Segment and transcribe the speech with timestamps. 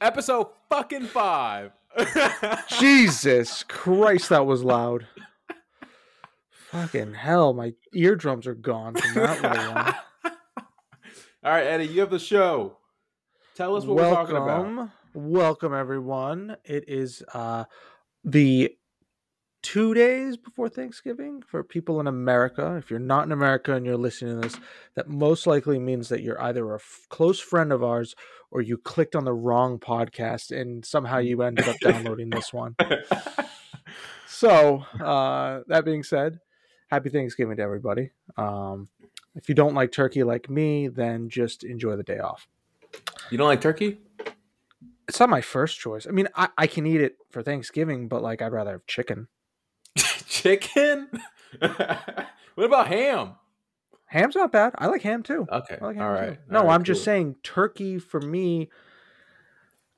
[0.00, 1.72] Episode fucking five.
[2.78, 5.06] Jesus Christ, that was loud.
[6.70, 9.94] Fucking hell, my eardrums are gone from that little one.
[11.44, 12.78] All right, Eddie, you have the show.
[13.56, 14.64] Tell us what we're talking about.
[14.64, 16.56] welcome, welcome everyone.
[16.64, 17.64] It is uh
[18.24, 18.70] the
[19.62, 22.76] two days before Thanksgiving for people in America.
[22.76, 24.58] If you're not in America and you're listening to this,
[24.94, 28.14] that most likely means that you're either a f- close friend of ours
[28.50, 32.74] or you clicked on the wrong podcast and somehow you ended up downloading this one.
[34.26, 36.38] So, uh, that being said,
[36.88, 38.10] happy Thanksgiving to everybody.
[38.38, 38.88] Um,
[39.34, 42.48] if you don't like turkey like me, then just enjoy the day off.
[43.30, 43.98] you don't like turkey?
[45.06, 46.06] It's not my first choice.
[46.06, 49.28] I mean, I, I can eat it for Thanksgiving, but like I'd rather have chicken.
[50.42, 51.08] Chicken?
[51.58, 53.34] what about ham?
[54.06, 54.72] Ham's not bad.
[54.78, 55.46] I like ham too.
[55.50, 55.78] Okay.
[55.80, 56.36] Like ham All too.
[56.48, 58.70] No, All right, I'm just saying turkey for me,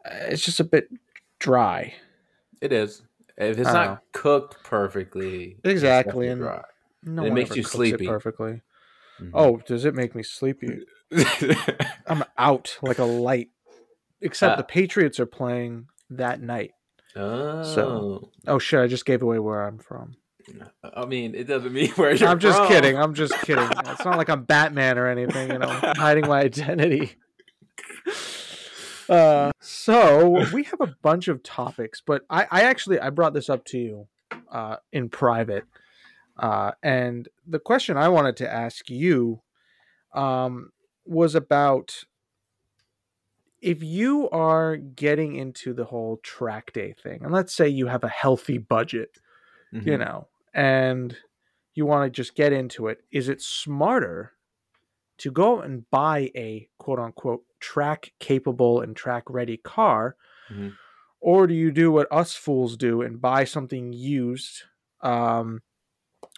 [0.05, 0.89] uh, it's just a bit
[1.39, 1.95] dry.
[2.61, 3.03] It is.
[3.39, 3.99] If it's not know.
[4.13, 6.63] cooked perfectly, Exactly, and- dry.
[7.05, 8.07] No It one makes you sleepy.
[8.07, 8.61] perfectly.
[9.21, 9.31] Mhm.
[9.35, 10.85] Oh, does it make me sleepy?
[12.07, 13.49] I'm out like a light.
[14.21, 16.73] Except the Patriots are playing that night.
[17.17, 17.63] oh.
[17.65, 18.79] So, Oh shit!
[18.79, 20.15] I just gave away where I'm from.
[20.83, 22.69] I mean, it doesn't mean where you're I'm just from.
[22.69, 22.97] kidding.
[22.97, 23.69] I'm just kidding.
[23.87, 25.51] It's not like I'm Batman or anything.
[25.51, 27.13] You know, hiding my identity.
[29.09, 33.51] Uh, so we have a bunch of topics, but I, I actually I brought this
[33.51, 34.09] up to you
[34.51, 35.65] uh, in private,
[36.39, 39.43] uh, and the question I wanted to ask you
[40.15, 40.71] um,
[41.05, 42.05] was about
[43.61, 48.05] if you are getting into the whole track day thing, and let's say you have
[48.05, 49.11] a healthy budget,
[49.75, 49.87] Mhm.
[49.87, 51.17] you know, and
[51.75, 54.33] you want to just get into it, is it smarter
[55.19, 60.17] to go and buy a quote unquote track capable and track ready car?
[60.51, 60.75] Mhm.
[61.21, 64.65] Or do you do what us fools do and buy something used
[65.01, 65.63] um,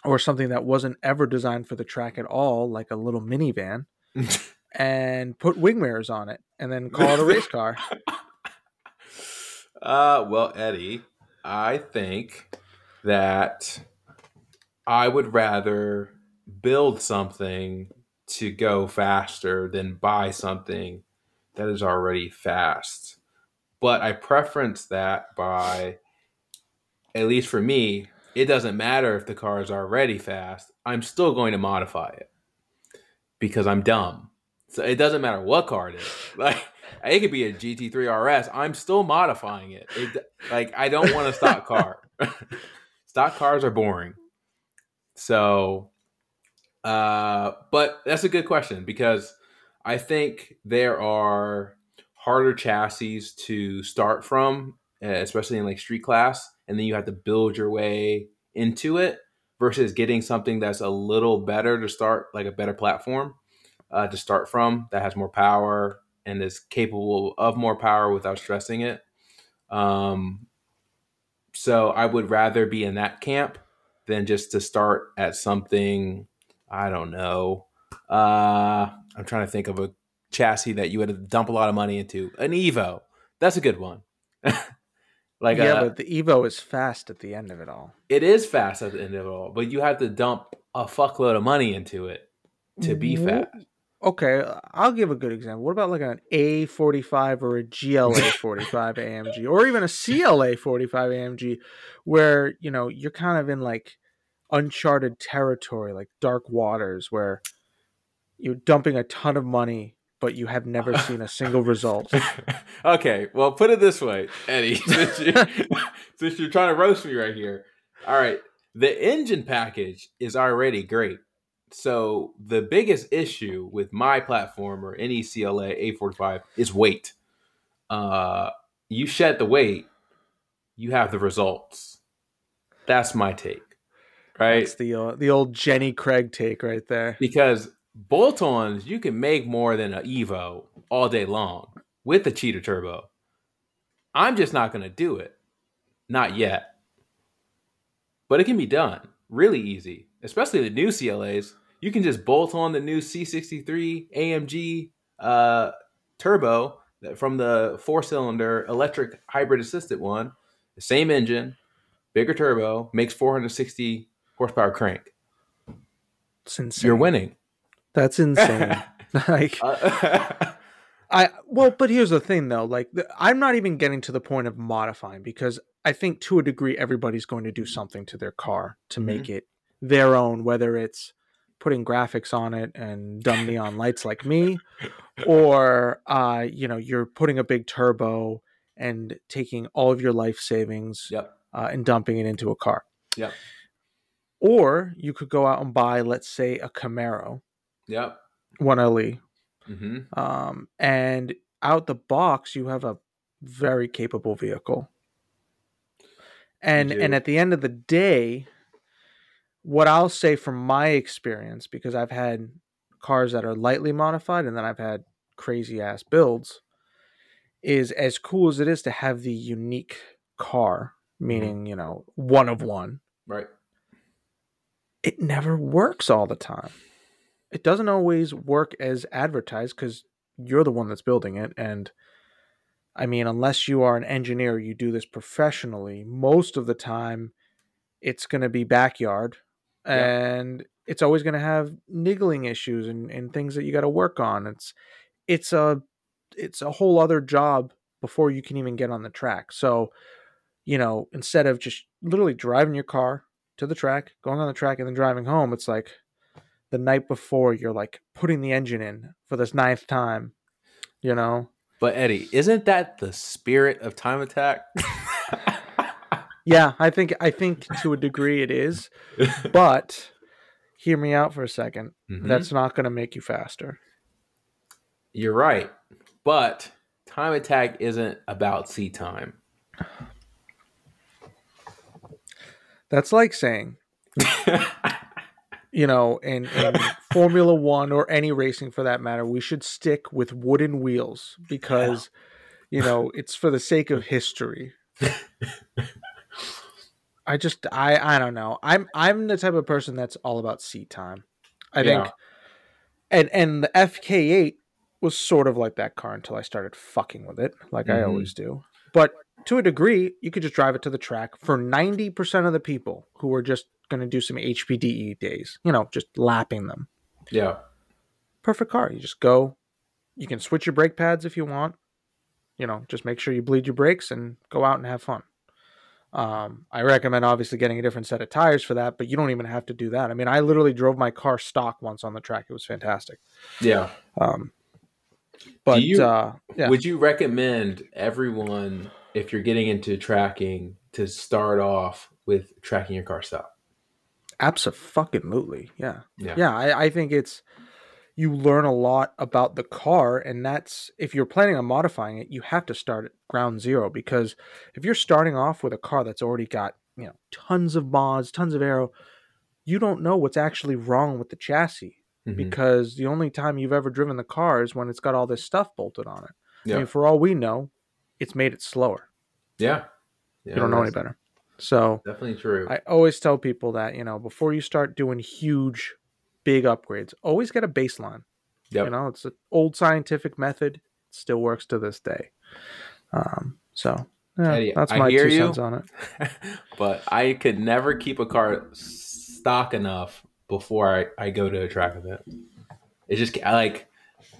[0.03, 3.85] or something that wasn't ever designed for the track at all, like a little minivan,
[4.71, 7.77] and put wing mirrors on it and then call it a race car?
[9.81, 11.01] Uh, well, Eddie,
[11.43, 12.49] I think
[13.03, 13.81] that
[14.87, 16.11] I would rather
[16.61, 17.89] build something
[18.27, 21.03] to go faster than buy something
[21.55, 23.17] that is already fast.
[23.81, 25.97] But I preference that by,
[27.13, 30.71] at least for me, it doesn't matter if the car is already fast.
[30.85, 32.29] I'm still going to modify it
[33.39, 34.31] because I'm dumb.
[34.69, 36.07] So it doesn't matter what car it is.
[36.37, 36.63] Like
[37.03, 38.49] it could be a GT3 RS.
[38.53, 39.87] I'm still modifying it.
[39.95, 41.99] it like I don't want a stock car.
[43.05, 44.13] stock cars are boring.
[45.15, 45.91] So,
[46.83, 49.33] uh, but that's a good question because
[49.83, 51.77] I think there are
[52.13, 57.11] harder chassis to start from, especially in like street class, and then you have to
[57.11, 59.19] build your way into it
[59.59, 63.35] versus getting something that's a little better to start, like a better platform
[63.91, 68.39] uh, to start from that has more power and is capable of more power without
[68.39, 69.01] stressing it.
[69.69, 70.47] Um,
[71.53, 73.57] so I would rather be in that camp
[74.07, 76.27] than just to start at something.
[76.69, 77.65] I don't know.
[78.09, 79.91] Uh, I'm trying to think of a
[80.31, 82.31] chassis that you had to dump a lot of money into.
[82.37, 83.01] An Evo.
[83.39, 84.01] That's a good one.
[85.41, 87.93] like yeah, uh, but the Evo is fast at the end of it all.
[88.09, 90.85] it is fast at the end of it all, but you have to dump a
[90.85, 92.29] fuckload of money into it
[92.81, 93.47] to be fast.
[94.03, 95.63] Okay, I'll give a good example.
[95.63, 101.11] What about like an A45 or a GLA 45 AMG or even a CLA 45
[101.11, 101.57] AMG
[102.03, 103.97] where, you know, you're kind of in like
[104.51, 107.41] uncharted territory, like dark waters where
[108.37, 109.95] you're dumping a ton of money
[110.25, 112.11] but you have never seen a single result.
[112.85, 115.33] okay, well, put it this way, Eddie, since, you,
[116.17, 117.65] since you're trying to roast me right here.
[118.07, 118.39] All right,
[118.73, 121.19] the engine package is already great.
[121.75, 127.13] So the biggest issue with my platform or any CLA A45 is weight.
[127.89, 128.51] Uh,
[128.87, 129.87] you shed the weight,
[130.77, 131.97] you have the results.
[132.87, 133.61] That's my take,
[134.39, 134.59] right?
[134.59, 137.17] That's the uh, the old Jenny Craig take right there.
[137.19, 141.67] because bolt-ons you can make more than an evo all day long
[142.03, 143.07] with the cheetah turbo
[144.13, 145.37] i'm just not going to do it
[146.09, 146.75] not yet
[148.27, 148.99] but it can be done
[149.29, 154.89] really easy especially the new clas you can just bolt on the new c63 amg
[155.19, 155.71] uh,
[156.17, 156.79] turbo
[157.15, 160.31] from the four cylinder electric hybrid assisted one
[160.75, 161.55] the same engine
[162.13, 164.07] bigger turbo makes 460
[164.37, 165.01] horsepower crank
[166.45, 166.87] It's insane.
[166.87, 167.35] you're winning
[167.93, 168.83] That's insane.
[169.27, 170.51] like Uh,
[171.11, 172.65] I well, but here's the thing though.
[172.65, 172.89] Like,
[173.19, 176.75] I'm not even getting to the point of modifying because I think to a degree
[176.77, 179.05] everybody's going to do something to their car to Mhm.
[179.05, 179.47] make it
[179.81, 181.13] their own, whether it's
[181.59, 184.57] putting graphics on it and dumb neon lights like me,
[185.25, 188.41] or uh, you know, you're putting a big turbo
[188.77, 191.37] and taking all of your life savings Yep.
[191.53, 192.83] uh, and dumping it into a car.
[193.15, 193.33] Yep.
[194.41, 197.41] Or you could go out and buy, let's say, a Camaro,
[197.87, 198.19] Yep.
[198.59, 199.19] one LE,
[199.65, 202.97] hmm um, and out the box you have a
[203.41, 204.89] very capable vehicle.
[206.61, 208.47] And and at the end of the day,
[209.65, 212.51] what I'll say from my experience, because I've had
[213.01, 215.05] cars that are lightly modified and then I've had
[215.37, 216.61] crazy ass builds,
[217.63, 219.97] is as cool as it is to have the unique
[220.37, 221.27] car, mm-hmm.
[221.27, 223.47] meaning, you know, one of one, Right.
[225.01, 226.69] it never works all the time.
[227.51, 230.03] It doesn't always work as advertised because
[230.37, 231.53] you're the one that's building it.
[231.57, 231.89] And
[232.95, 237.31] I mean, unless you are an engineer, you do this professionally, most of the time
[237.99, 239.37] it's going to be backyard
[239.85, 240.37] Yeah.
[240.37, 243.89] and it's always going to have niggling issues and, and things that you got to
[243.89, 244.47] work on.
[244.47, 244.73] It's,
[245.27, 245.81] it's a,
[246.37, 249.51] it's a whole other job before you can even get on the track.
[249.51, 249.91] So,
[250.65, 253.23] you know, instead of just literally driving your car
[253.57, 255.91] to the track, going on the track, and then driving home, it's like
[256.71, 260.33] the night before you're like putting the engine in for this ninth time,
[261.01, 261.49] you know?
[261.79, 264.65] But Eddie, isn't that the spirit of time attack?
[266.45, 268.89] Yeah, I think I think to a degree it is,
[269.51, 270.11] but
[270.77, 272.27] hear me out for a 2nd Mhm.
[272.27, 273.79] That's not going to make you faster.
[275.11, 275.71] You're right.
[276.23, 276.71] But
[277.07, 279.33] time attack isn't about seat time.
[282.89, 283.77] That's like saying,
[285.71, 286.75] you know, in, in
[287.11, 292.09] Formula One or any racing for that matter, we should stick with wooden wheels because,
[292.69, 294.73] you know, it's for the sake of history.
[297.27, 298.59] I just I I don't know.
[298.61, 301.23] I'm I'm the type of person that's all about seat time.
[301.73, 302.07] I think
[303.11, 304.55] and and the FK8
[305.01, 308.07] was sort of like that car until I started fucking with it, like I Mhm.
[308.07, 308.63] always do.
[308.93, 309.13] But
[309.45, 312.59] to a degree, you could just drive it to the track for 90% of the
[312.59, 316.87] people who are just going to do some HPDE days, you know, just lapping them.
[317.29, 317.57] yeah.
[318.41, 318.91] Perfect car.
[318.91, 319.57] You just go.
[320.15, 321.75] You can switch your brake pads if you want.
[322.57, 325.23] You know, just make sure you bleed your brakes and go out and have fun.
[326.15, 329.31] Um, I recommend obviously getting a different set of tires for that, but you don't
[329.31, 330.11] even have to do that.
[330.11, 332.45] I mean, I literally drove my car stock once on the track.
[332.49, 333.19] It was fantastic.
[333.59, 333.89] Yeah.
[334.19, 334.51] Um,
[335.65, 341.59] but you- uh, yeah, Would you recommend everyone, if you're getting into tracking, to start
[341.59, 343.51] off with tracking your car stop?
[344.39, 346.35] absolutely, yeah, Yeah.
[346.37, 346.55] yeah.
[346.55, 347.41] I, I think it's
[348.15, 352.31] you learn a lot about the car, and that's if you're planning on modifying it,
[352.31, 354.35] you have to start at ground zero because
[354.75, 358.31] if you're starting off with a car that's already got you know tons of mods,
[358.31, 358.91] tons of aero,
[359.65, 361.97] you don't know what's actually wrong with the chassis
[362.27, 362.37] Mhm.
[362.37, 365.43] because the only time you've ever driven the car is when it's got all this
[365.43, 366.31] stuff bolted on it.
[366.65, 366.75] Yeah.
[366.75, 367.69] I mean, for all we know,
[368.19, 369.09] it's made it slower.
[369.59, 369.85] yeah.
[370.45, 370.53] Yeah.
[370.55, 371.17] you don't know any better.
[371.57, 372.67] So Definitely true.
[372.69, 375.95] I always tell people that, you know, before you start doing huge,
[376.45, 378.23] big upgrades, always get a baseline.
[378.69, 378.85] yep.
[378.85, 380.75] You know, it's an old scientific method.
[380.75, 380.81] It
[381.11, 382.29] still works to this day.
[383.11, 384.07] Um, so
[384.37, 385.37] yeah, that's I my two you.
[385.37, 386.29] cents on it.
[386.77, 391.67] but I could never keep a car stock enough before I, I go to a
[391.67, 392.21] track event.
[393.07, 393.87] It just I like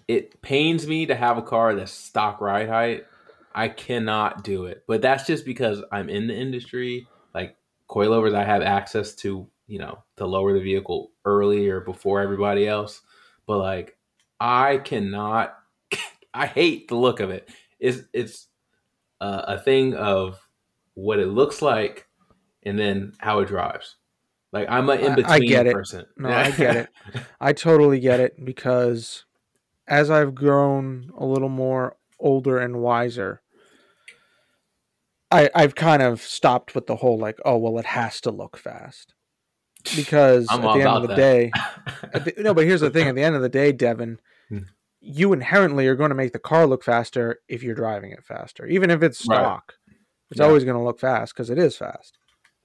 [0.07, 3.05] it pains me to have a car that's stock ride height.
[3.53, 7.07] I cannot do it, but that's just because I'm in the industry.
[7.33, 7.55] Like
[7.89, 12.67] coilovers, I have access to you know to lower the vehicle early or before everybody
[12.67, 13.01] else.
[13.46, 13.98] But like
[14.39, 15.58] I cannot.
[16.34, 17.50] I hate the look of it.
[17.79, 18.48] It's it's
[19.22, 20.39] uh, a thing of
[20.94, 22.08] what it looks like
[22.63, 23.96] and then how it drives.
[24.51, 26.05] Like I'm an in between person.
[26.17, 26.89] No, I get it.
[27.41, 29.25] I totally get it because
[29.88, 33.41] as I've grown a little more older and wiser,
[35.29, 38.58] I, I've kind of stopped with the whole like, oh well, it has to look
[38.58, 39.14] fast
[39.96, 41.15] because I'm at the end of the that.
[41.15, 41.51] day,
[42.13, 42.54] the, no.
[42.54, 44.60] But here's the thing: at the end of the day, Devin, Hmm.
[45.01, 48.65] you inherently are going to make the car look faster if you're driving it faster,
[48.65, 49.39] even if it's Right.
[49.39, 49.74] stock.
[50.32, 50.48] It's Yeah.
[50.48, 52.18] always going to look fast because it is fast.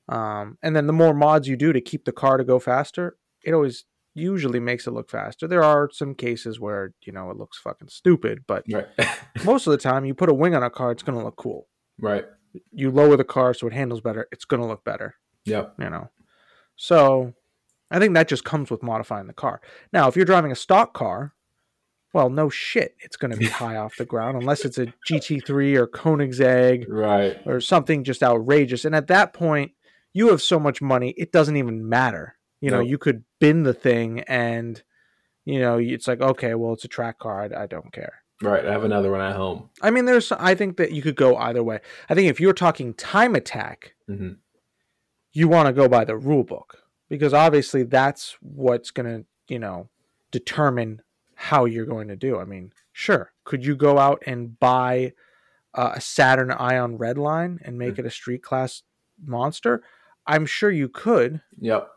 [0.08, 3.16] Um, and then the more mods you do to keep the car to go faster,
[3.44, 3.84] it always
[4.14, 5.46] usually makes it look faster.
[5.46, 8.88] There are some cases where you know it looks fucking stupid, but right.
[9.44, 11.36] most of the time, you put a wing on a car, it's going to look
[11.36, 11.68] cool.
[11.98, 12.24] right.
[12.72, 15.14] You lower the car so it handles better, it's going to look better.
[15.44, 15.74] Yep.
[15.78, 16.10] You know,
[16.84, 17.34] so
[17.90, 19.60] I think that just comes with modifying the car.
[19.92, 21.34] Now, if you're driving a stock car,
[22.14, 25.76] Well, no shit, it's going to be high off the ground unless it's a GT3
[25.76, 27.36] or Koenigsegg Right.
[27.46, 28.84] or something just outrageous.
[28.84, 29.72] And at that point,
[30.12, 32.36] you have so much money, it doesn't even matter.
[32.60, 34.82] You know, you could bin the thing and,
[35.44, 37.42] you know, it's like, okay, well, it's a track car.
[37.42, 38.14] I, I don't care.
[38.42, 38.64] Right.
[38.66, 39.68] I have another one at home.
[39.82, 41.78] I mean, there's, I think that you could go either way.
[42.08, 44.38] I think if you're talking time attack, Mhm.
[45.32, 49.58] You want to go by the rule book because obviously that's what's going to, you
[49.58, 49.88] know,
[50.30, 51.02] determine
[51.34, 52.38] how you're going to do.
[52.38, 55.12] I mean, sure, could you go out and buy
[55.74, 58.82] uh, a Saturn Ion Red Line and make it a street class
[59.24, 59.82] monster?
[60.26, 61.88] I'm sure you could, Yep.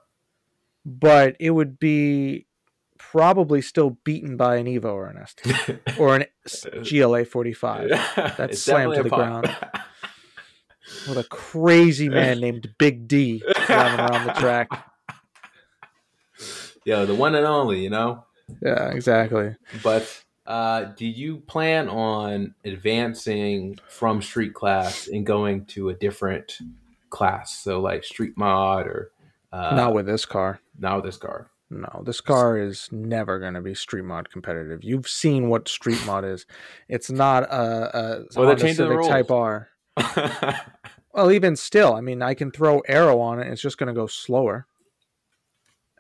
[0.86, 2.46] but it would be
[2.98, 6.26] probably still beaten by an Evo or an ST or an
[6.84, 7.90] GLA 45
[8.38, 9.54] That's slammed to the ground.
[11.08, 14.70] with a crazy man named Big D driving around the track.
[16.86, 18.26] Yo, the one and only, you know?
[18.62, 19.56] Yeah, exactly.
[19.84, 26.58] But uh, do you plan on advancing from street class and going to a different
[27.10, 27.58] class?
[27.64, 29.12] So like street mod or
[29.54, 30.60] uh, Not with this car.
[30.78, 31.50] not with this car.
[31.70, 34.84] No, this car is never going to be street mod competitive.
[34.84, 36.46] You've seen what street mod is.
[36.90, 39.02] It's not a, a Well, Honda Civic.
[39.08, 39.70] Type R.
[41.14, 43.48] Well, even still, I mean, I can throw aero on it.
[43.52, 44.66] It's just going to go slower.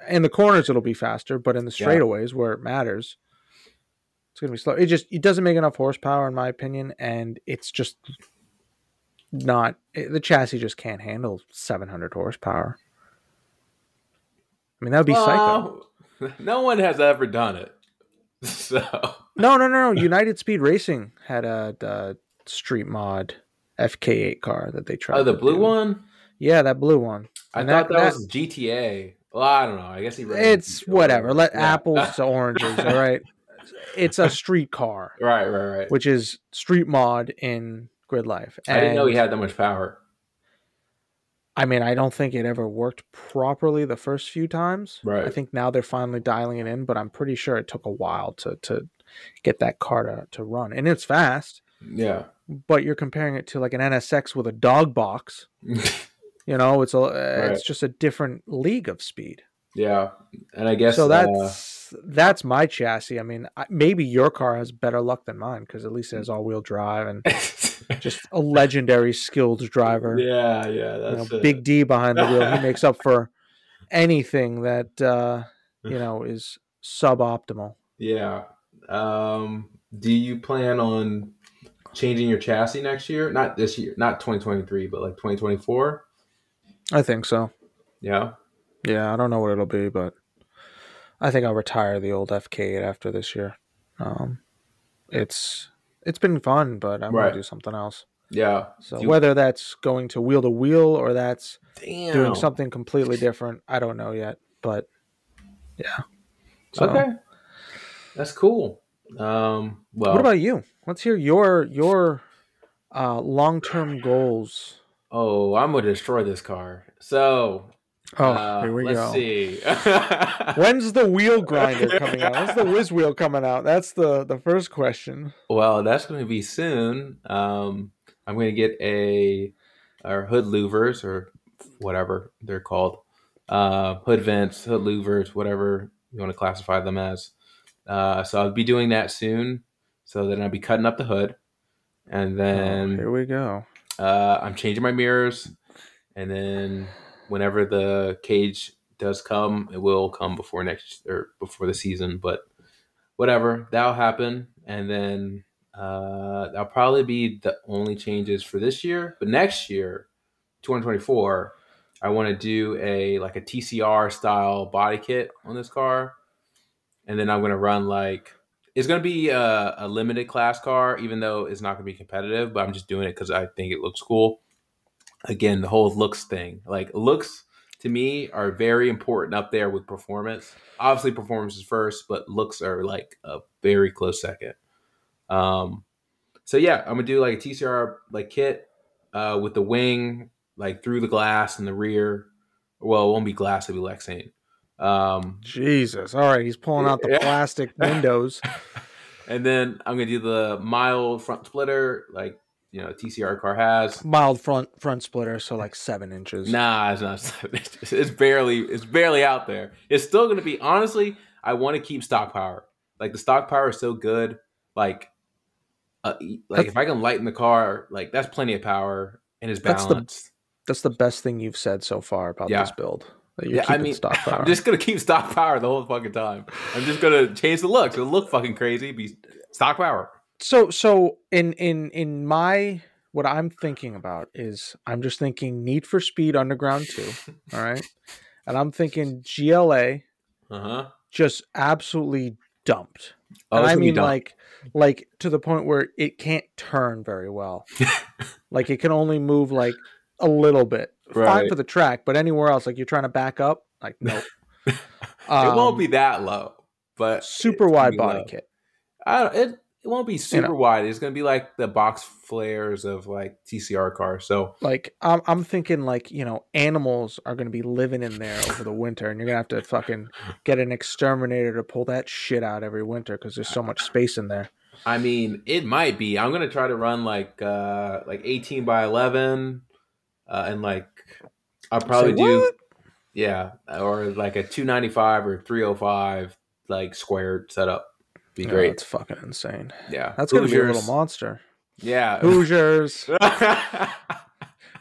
[0.09, 1.85] In the corners, it'll be faster, but in the Yeah.
[1.87, 3.17] straightaways where it matters,
[4.31, 4.73] it's going to be slow.
[4.73, 7.97] It just it doesn't make enough horsepower, in my opinion, and it's just
[9.31, 12.77] not it, the chassis just can't handle 700 horsepower.
[14.81, 15.85] I mean, that would be psycho.
[16.19, 17.71] Well, No one has ever done it.
[18.43, 18.79] So
[19.37, 20.01] No, no, no, no.
[20.01, 22.15] United Speed Racing had a, a
[22.45, 23.35] street mod
[23.79, 25.19] FK8 car that they tried.
[25.19, 25.59] oh, the blue do.
[25.61, 26.03] one.
[26.39, 27.27] Yeah, that blue one.
[27.53, 29.13] I And thought that, that- was GTA.
[29.31, 29.85] Well, I don't know.
[29.87, 30.23] I guess he.
[30.23, 31.33] It's whatever.
[31.33, 31.73] Let Yeah.
[31.73, 32.77] apples to oranges.
[32.79, 33.21] All right.
[33.97, 35.91] It's a street car, Right, right, right.
[35.91, 38.59] which is street mod in GridLife.
[38.67, 39.97] I didn't know he had that much power.
[41.55, 44.99] I mean, I don't think it ever worked properly the first few times.
[45.03, 45.25] Right.
[45.25, 47.91] I think now they're finally dialing it in, but I'm pretty sure it took a
[47.91, 48.87] while to to
[49.43, 50.73] get that car to, to run.
[50.73, 52.23] And it's fast, Yeah.
[52.67, 55.47] but you're comparing it to like an NSX with a dog box.
[56.45, 59.43] You know, it's a it's just a different league of speed.
[59.75, 60.09] yeah,
[60.53, 63.17] and I guess so uh, that's that's my chassis.
[63.17, 66.27] I mean, maybe your car has better luck than mine because at least it has
[66.27, 67.23] all wheel drive and
[68.01, 70.19] just a legendary skilled driver.
[70.19, 70.95] yeah, yeah.
[70.97, 71.43] You That's know, it.
[71.43, 72.51] Big D behind the wheel.
[72.51, 73.29] He makes up for
[73.89, 75.43] anything that uh,
[75.83, 77.75] you know is suboptimal.
[77.97, 78.43] Yeah.
[78.89, 81.31] Um, do you plan on
[81.93, 83.31] changing your chassis next year?
[83.31, 86.05] Not this year, not 2023, but like 2024?
[86.91, 87.51] I think so.
[88.01, 88.33] Yeah.
[88.85, 90.13] Yeah, I don't know what it'll be, but
[91.21, 93.55] I think I'll retire the old FK8 after this year.
[93.99, 94.39] Um,
[95.09, 95.69] it's
[96.05, 97.25] it's been fun, but I'm Right.
[97.29, 98.05] gonna do something else.
[98.29, 98.67] Yeah.
[98.81, 102.13] So you- whether that's going to wheel to wheel or that's Damn.
[102.13, 104.37] doing something completely different, I don't know yet.
[104.61, 104.89] But
[105.77, 105.99] yeah.
[106.73, 107.11] So, Okay.
[108.15, 108.81] That's cool.
[109.17, 110.63] Um, well, What about you?
[110.85, 112.21] Let's hear your your
[112.93, 114.79] uh, long term goals.
[115.11, 116.85] oh, I'm going to destroy this car.
[116.99, 117.69] So,
[118.19, 119.13] Oh, uh, here we let's go.
[119.13, 119.59] see.
[120.61, 122.33] When's the wheel grinder coming out?
[122.33, 123.63] When's the whiz wheel coming out?
[123.63, 125.33] That's the the first question.
[125.49, 127.17] Well, that's going to be soon.
[127.25, 127.91] Um,
[128.27, 129.53] I'm going to get a
[130.03, 131.31] or hood louvers or
[131.79, 132.97] whatever they're called,
[133.49, 137.31] uh, hood vents, hood louvers, whatever you want to classify them as.
[137.87, 139.63] Uh, so I'll be doing that soon.
[140.05, 141.35] So then I'll be cutting up the hood,
[142.07, 143.65] and Oh, then here we go.
[143.99, 145.51] uh, I'm changing my mirrors,
[146.15, 146.87] and then
[147.29, 152.17] whenever the cage does come, it will come before next or before the season.
[152.17, 152.41] But
[153.15, 155.43] whatever, that'll happen, and then
[155.73, 159.17] uh, that'll probably be the only changes for this year.
[159.19, 160.07] But next year,
[160.63, 161.53] 2024,
[162.01, 166.13] I want to do a like a TCR style body kit on this car,
[167.07, 168.33] and then I'm gonna run like
[168.75, 172.53] it's gonna be a, a limited class car, even though it's not gonna be competitive.
[172.53, 174.41] But I'm just doing it because I think it looks cool.
[175.25, 177.45] Again, the whole looks thing, like looks
[177.79, 180.55] to me are very important up there with performance.
[180.79, 184.53] Obviously, performance is first, but looks are like a very close second.
[185.29, 185.83] Um,
[186.45, 188.67] so yeah, I'm gonna do like a TCR like kit
[189.13, 192.27] uh, with the wing like through the glass in the rear.
[192.79, 194.31] Well, it won't be glass; it'll be Lexan.
[194.83, 196.13] Um, Jesus.
[196.13, 197.19] All right, he's pulling out the Yeah.
[197.19, 198.41] plastic windows.
[199.27, 202.39] and then I'm gonna do the mild front splitter, like
[202.71, 204.03] you know TCR car has.
[204.03, 206.51] Mild front front splitter, so like seven inches.
[206.51, 207.19] Nah, it's not.
[207.21, 207.93] seven inches.
[207.93, 208.59] It's barely.
[208.59, 209.73] It's barely out there.
[209.89, 210.59] It's still gonna be.
[210.59, 212.65] Honestly, I want to keep stock power.
[212.99, 214.37] Like the stock power is so good.
[214.75, 215.09] Like,
[216.03, 219.49] uh, like That's- if I can lighten the car, like that's plenty of power and
[219.51, 220.31] it's That's the- balanced.
[220.67, 222.61] That's the best thing you've said so far about Yeah.
[222.61, 223.05] this build.
[223.41, 224.39] Yeah, I mean, stock power.
[224.41, 226.45] I'm just gonna keep stock power the whole fucking time.
[226.75, 227.93] I'm just gonna change the look.
[227.93, 228.91] It'll look fucking crazy.
[228.91, 229.15] Be
[229.51, 230.09] stock power.
[230.39, 235.85] so so in in in my what I'm thinking about is I'm just thinking Need
[235.85, 237.13] for Speed Underground 2,
[237.53, 237.85] all right?
[238.45, 239.99] And I'm thinking GLA
[240.51, 240.87] Uh huh.
[241.11, 242.35] just absolutely
[242.65, 243.13] dumped.
[243.51, 244.33] Oh, and I mean like
[244.73, 247.65] like to the point where it can't turn very well.
[248.51, 249.75] like it can only move like
[250.19, 250.92] a little bit.
[251.11, 254.23] Fine for the track, but anywhere else like you're trying to back up, like nope.
[254.65, 254.75] it
[255.29, 256.53] won't Um, be that low,
[256.97, 258.25] but super wide body low.
[258.25, 258.47] kit.
[259.05, 260.53] I don't, it it won't be super know.
[260.55, 260.85] wide.
[260.85, 264.25] It's gonna be like the box flares of like TCR cars.
[264.25, 268.17] So Like I'm, I'm thinking like you know animals are going to be living in
[268.17, 270.07] there over the winter, and you're gonna have to fucking
[270.45, 274.17] get an exterminator to pull that shit out every winter because there's so much space
[274.17, 274.49] in there.
[274.85, 276.17] I mean, it might be.
[276.17, 279.61] I'm gonna try to run like uh like 18 by 11,
[280.29, 280.87] uh, and like
[281.73, 282.55] I'll probably Say, do "What?"
[283.13, 286.37] yeah, or like a 295 or 305
[286.69, 287.87] like squared setup.
[288.35, 288.69] Be great.
[288.69, 289.71] that's fucking insane.
[289.91, 291.41] yeah, That's gonna be a little monster.
[291.79, 292.19] Yeah.
[292.19, 293.09] Hoosiers.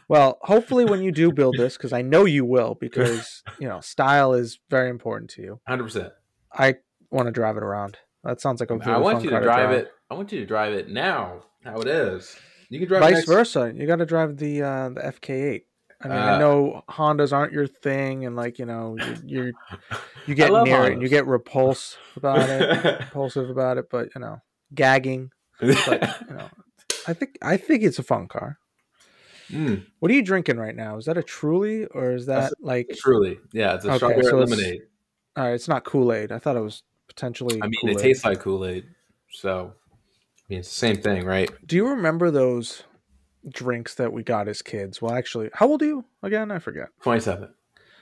[0.09, 3.79] Well, hopefully when you do build this, because I know you will, because you know
[3.79, 5.59] style is very important to you.
[5.67, 6.13] Hundred percent.
[6.51, 6.75] I
[7.09, 7.97] want to drive it around.
[8.23, 9.91] That sounds like a really I want you car to drive it.
[10.11, 11.43] I want you to drive it now.
[11.63, 12.35] How it is.
[12.69, 15.61] You can drive it Vice next- versa, you got to drive the uh, the FK8.
[16.03, 19.53] I mean, Uh, I know Hondas aren't your thing, and like you know, you
[20.27, 24.21] you get near it and you get repulsed about it, repulsive about it, but you
[24.21, 24.41] know,
[24.73, 25.31] gagging.
[25.59, 26.49] But you know,
[27.07, 28.57] I think I think it's a fun car.
[29.49, 30.97] Mm, What are you drinking right now?
[30.97, 32.89] Is that a Truly or is that That's like?
[32.97, 34.81] truly, yeah, it's a Okay, strawberry so it's- lemonade.
[35.35, 36.31] All right, it's not Kool Aid.
[36.31, 37.59] I thought it was potentially.
[37.61, 37.97] I mean, Kool-Aid.
[37.97, 38.85] it tastes like Kool Aid,
[39.31, 41.49] so I mean, it's the same thing, right?
[41.65, 42.83] Do you remember those
[43.49, 45.01] drinks that we got as kids?
[45.01, 46.51] Well, actually, how old are you again?
[46.51, 46.89] I forget.
[47.01, 47.49] Twenty-seven.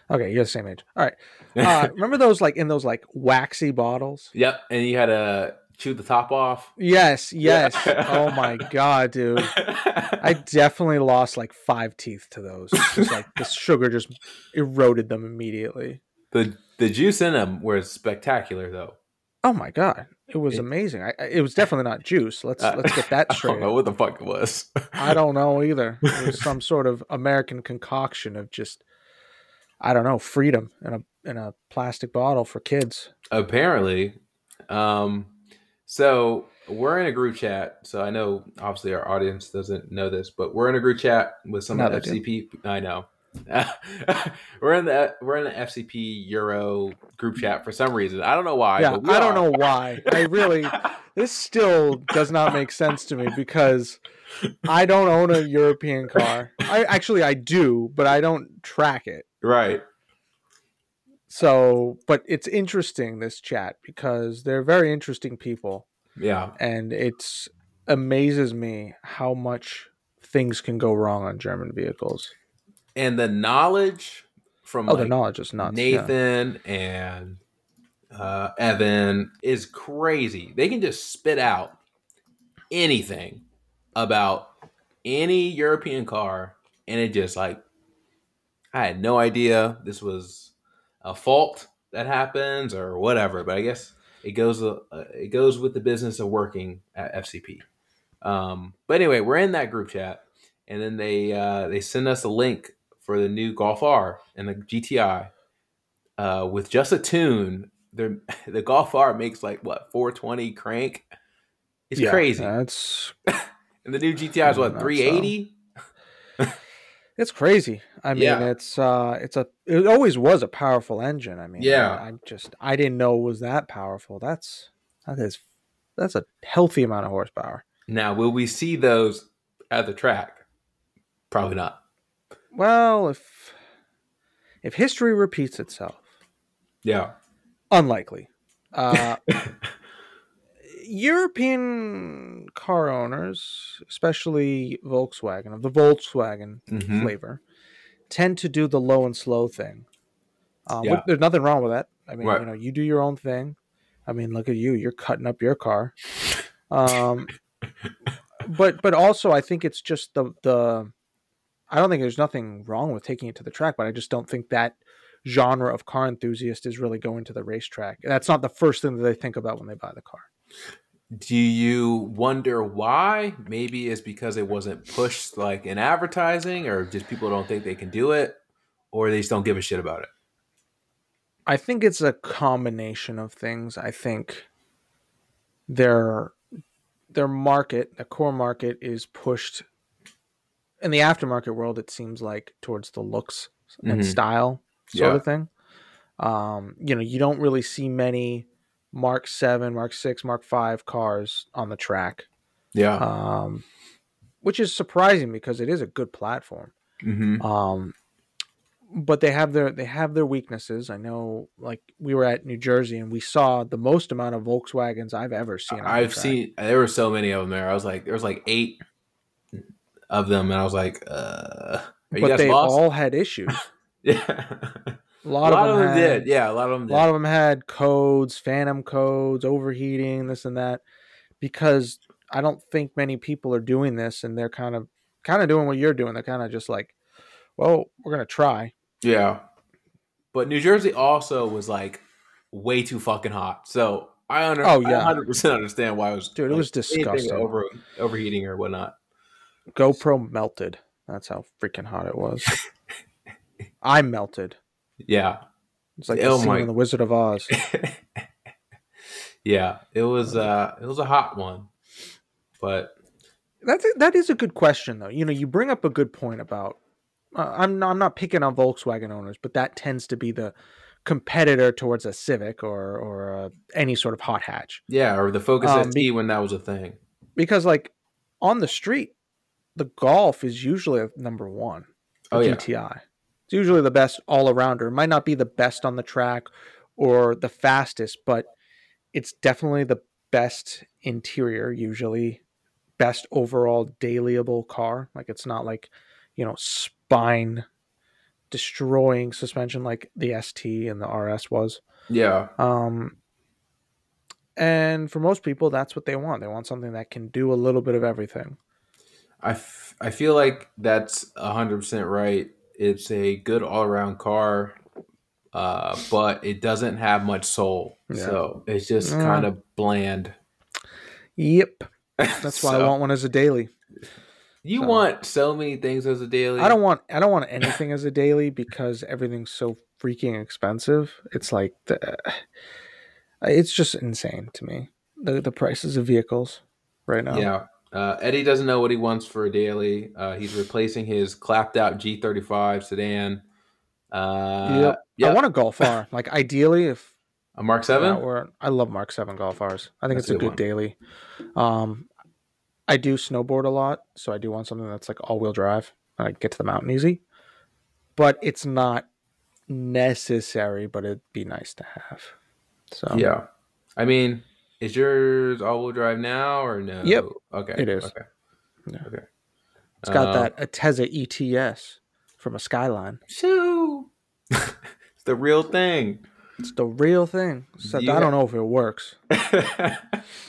[0.09, 0.83] Okay, you're the same age.
[0.95, 1.13] All right.
[1.55, 4.29] Uh, remember those like in those like waxy bottles?
[4.33, 6.71] yep, and you had to chew the top off.
[6.77, 7.75] Yes, yes.
[7.85, 8.05] Yeah.
[8.09, 9.39] oh my god, dude.
[9.55, 12.71] I definitely lost like five teeth to those.
[12.95, 14.07] Just like the sugar just
[14.53, 16.01] eroded them immediately.
[16.31, 18.93] the the juice in them was spectacular, though.
[19.43, 21.03] Oh my god, it was It- amazing.
[21.03, 22.43] I, it was definitely not juice.
[22.43, 23.51] Let's let's get that straight.
[23.51, 24.65] I don't know what the fuck it was.
[24.93, 25.99] I don't know either.
[26.03, 28.83] It was some sort of American concoction of just
[29.79, 33.09] I don't know, freedom in a in a plastic bottle for kids.
[33.31, 34.13] apparently
[34.69, 35.25] um
[35.85, 40.29] so we're in a group chat so i know obviously our audience doesn't know this
[40.31, 42.47] but we're in a group chat with some No, of the they do.
[42.51, 43.05] fcp i know
[44.61, 48.43] we're in the we're in the fcp euro group chat for some reason i don't
[48.43, 49.33] know why yeah, I don't are.
[49.33, 49.99] know why.
[50.11, 50.65] I really
[51.15, 53.99] this still does not make sense to me because
[54.67, 56.53] I don't own a European car.
[56.61, 59.25] I actually I do, but I don't track it.
[59.41, 59.81] right
[61.27, 67.47] So, but it's interesting this chat because they're very interesting people yeah and it's
[67.87, 69.87] amazes me how much
[70.21, 72.29] things can go wrong on German vehicles.
[72.95, 74.25] And the knowledge
[74.63, 75.77] from Oh, like, the knowledge is nuts.
[75.77, 75.97] yeah.
[76.01, 77.37] Nathan and
[78.11, 80.53] uh, Evan is crazy.
[80.55, 81.77] They can just spit out
[82.69, 83.41] anything
[83.95, 84.49] about
[85.03, 86.55] any European car,
[86.87, 87.61] and it just like
[88.73, 90.51] I had no idea this was
[91.01, 93.43] a fault that happens or whatever.
[93.43, 94.79] But I guess it goes uh,
[95.13, 97.59] it goes with the business of working at FCP.
[98.21, 100.23] Um, but anyway, we're in that group chat,
[100.67, 102.71] and then they uh, they send us a link
[103.11, 105.31] for the new Golf R and the GTI
[106.17, 107.69] uh, with just a tune.
[107.91, 111.03] They're, the Golf R makes like what 420 crank.
[111.89, 113.13] It's Yeah, crazy, That's
[113.85, 114.85] and the new GTI is what Not so.
[114.85, 115.53] 380.
[117.17, 117.81] it's crazy.
[118.01, 118.45] I mean, Yeah.
[118.45, 121.37] it's uh, it's a it always was a powerful engine.
[121.37, 121.89] I mean, Yeah.
[121.97, 124.19] I, I just I didn't know it was that powerful.
[124.19, 124.69] That's
[125.05, 125.39] that is
[125.97, 127.65] that's a healthy amount of horsepower.
[127.89, 129.29] Now, will we see those
[129.69, 130.37] at the track?
[131.29, 131.80] Probably not.
[132.51, 133.53] Well, if
[134.63, 136.25] if history repeats itself,
[136.83, 137.13] Yeah,
[137.71, 138.29] unlikely.
[138.73, 139.17] Uh,
[140.83, 147.01] European car owners, especially Volkswagen of the Volkswagen Mhm.
[147.01, 147.41] flavor,
[148.09, 149.85] tend to do the low and slow thing.
[150.67, 151.03] Um, Yeah.
[151.07, 151.89] There's nothing wrong with that.
[152.07, 152.39] I mean, Right.
[152.41, 153.57] you know, you do your own thing.
[154.07, 154.73] I mean, look at you.
[154.73, 155.93] You're cutting up your car.
[156.71, 157.27] Um,
[158.47, 160.91] but but also, I think it's just the the.
[161.71, 164.11] I don't think there's nothing wrong with taking it to the track, but I just
[164.11, 164.75] don't think that
[165.25, 167.99] genre of car enthusiast is really going to the racetrack.
[168.03, 170.19] That's not the first thing that they think about when they buy the car.
[171.17, 173.35] Do you wonder why?
[173.47, 177.75] Maybe it's because it wasn't pushed like in advertising, or just people don't think they
[177.75, 178.35] can do it,
[178.91, 180.09] or they just don't give a shit about it.
[181.47, 183.77] I think it's a combination of things.
[183.77, 184.45] I think
[185.67, 186.31] their
[187.09, 189.63] their market, the core market, is pushed
[190.81, 191.77] in the aftermarket world.
[191.79, 193.49] It seems like towards the looks
[193.83, 194.05] and Mhm.
[194.05, 195.15] style sort Yeah.
[195.15, 195.49] of thing.
[196.19, 198.47] Um, you know, you don't really see many
[198.91, 202.25] Mark Seven, Mark Six, Mark Five cars on the track,
[202.73, 202.95] Yeah.
[202.97, 203.63] um,
[204.41, 206.73] which is surprising because it is a good platform.
[207.01, 207.93] hmm Um,
[208.93, 210.89] but they have their they have their weaknesses.
[210.89, 214.43] I know, like we were at New Jersey and we saw the most amount of
[214.43, 215.79] Volkswagens I've ever seen.
[215.79, 217.69] I've seen there were so many of them there.
[217.69, 218.81] I was like, there was like eight
[220.11, 221.79] of them, and I was like, uh,
[222.11, 222.71] but they lost?
[222.73, 223.55] all had issues.
[224.03, 226.27] yeah, A a lot, of them, had, did.
[226.27, 230.45] Yeah, a lot of them A lot of them had codes, phantom codes, overheating, this
[230.45, 230.81] and that,
[231.39, 231.99] because
[232.31, 234.87] I don't think many people are doing this, and they're kind of
[235.23, 236.13] kind of doing what you're doing.
[236.13, 236.93] They're kind of just like,
[237.57, 238.73] well, we're gonna try.
[239.01, 239.39] Yeah.
[240.33, 242.01] But New Jersey also was like
[242.51, 243.67] way too fucking hot.
[243.67, 245.01] So I under Oh, yeah.
[245.01, 247.31] hundred percent understand why it was Dude, it was disgusting.
[247.33, 247.65] over
[247.99, 248.95] overheating or whatnot.
[249.75, 250.79] GoPro melted.
[251.07, 252.43] That's how freaking hot it was.
[253.81, 254.55] I melted.
[254.97, 255.39] Yeah.
[255.97, 257.47] It's like the Oh scene my- in The Wizard of Oz.
[259.43, 259.79] yeah.
[259.93, 261.67] It was uh it was a hot one.
[262.61, 262.93] But
[263.63, 265.09] That's a, that is a good question though.
[265.09, 266.77] You know, you bring up a good point about.
[267.35, 270.53] Uh, I'm not, I'm not picking on Volkswagen owners, but that tends to be the
[271.05, 275.39] competitor towards a Civic or or uh, any sort of hot hatch yeah, or the
[275.39, 276.93] Focus Um, ST when that was a thing.
[277.35, 277.91] because like
[278.41, 279.13] on the street,
[279.75, 281.85] the Golf is usually a number one.
[282.31, 282.55] Oh, yeah.
[282.55, 283.01] GTI.
[283.45, 284.87] It's usually the best all arounder.
[284.87, 286.43] It might not be the best on the track
[286.95, 288.45] or the fastest, but
[289.13, 292.41] it's definitely the best interior, usually
[292.97, 295.09] best overall dailyable car.
[295.13, 295.89] Like it's not like,
[296.35, 297.65] you know, spine
[298.49, 301.81] destroying suspension like the ST and the RS was.
[302.09, 302.49] Yeah.
[302.57, 303.17] Um
[304.55, 306.41] and for most people that's what they want.
[306.41, 308.57] They want something that can do a little bit of everything.
[309.43, 312.49] I, f- I feel like that's 100% right.
[312.75, 314.73] It's a good all around car,
[315.53, 317.99] uh, but it doesn't have much soul.
[318.09, 318.25] Yeah.
[318.25, 319.21] So it's just Mm.
[319.21, 320.33] kind of bland.
[321.35, 321.83] Yep.
[322.17, 323.69] That's why I want one as a daily.
[324.63, 324.87] You so.
[324.87, 326.59] want so many things as a daily.
[326.59, 331.13] I don't want I don't want anything as a daily because everything's so freaking expensive.
[331.33, 332.15] It's like the,
[333.41, 334.89] it's just insane to me.
[335.17, 336.61] The the prices of vehicles
[337.07, 337.37] right now.
[337.37, 337.63] Yeah.
[337.93, 340.11] Uh, Eddie doesn't know what he wants for a daily.
[340.15, 343.41] Uh, he's replacing his clapped out G35 sedan.
[344.11, 345.27] Uh, yeah.
[345.27, 346.07] I want a Golf R.
[346.11, 347.13] Like ideally if
[347.55, 348.21] a Mark 7?
[348.21, 349.89] were I love Mark 7 Golf R's.
[350.01, 350.55] I think That's it's a good one.
[350.55, 350.97] daily.
[351.55, 352.07] Um
[352.87, 355.93] I do snowboard a lot, so I do want something that's like all-wheel drive.
[356.17, 357.21] And I get to the mountain easy.
[358.17, 359.07] But it's not
[359.67, 362.21] necessary, but it'd be nice to have.
[362.91, 363.47] So Yeah.
[363.97, 364.43] I mean,
[364.81, 367.03] is yours all wheel drive now or no?
[367.05, 367.25] Yep.
[367.53, 367.75] Okay.
[367.77, 368.03] It is.
[368.05, 368.25] Okay.
[368.91, 368.99] Yeah.
[369.07, 369.23] Okay.
[370.01, 371.99] It's got Um, that ATTESA E-TS
[372.37, 373.19] from a Skyline.
[373.27, 374.09] Shoo.
[374.51, 376.25] it's the real thing.
[376.57, 377.67] It's the real thing.
[377.75, 379.15] Except You I don't know if it works.
[379.29, 379.37] Do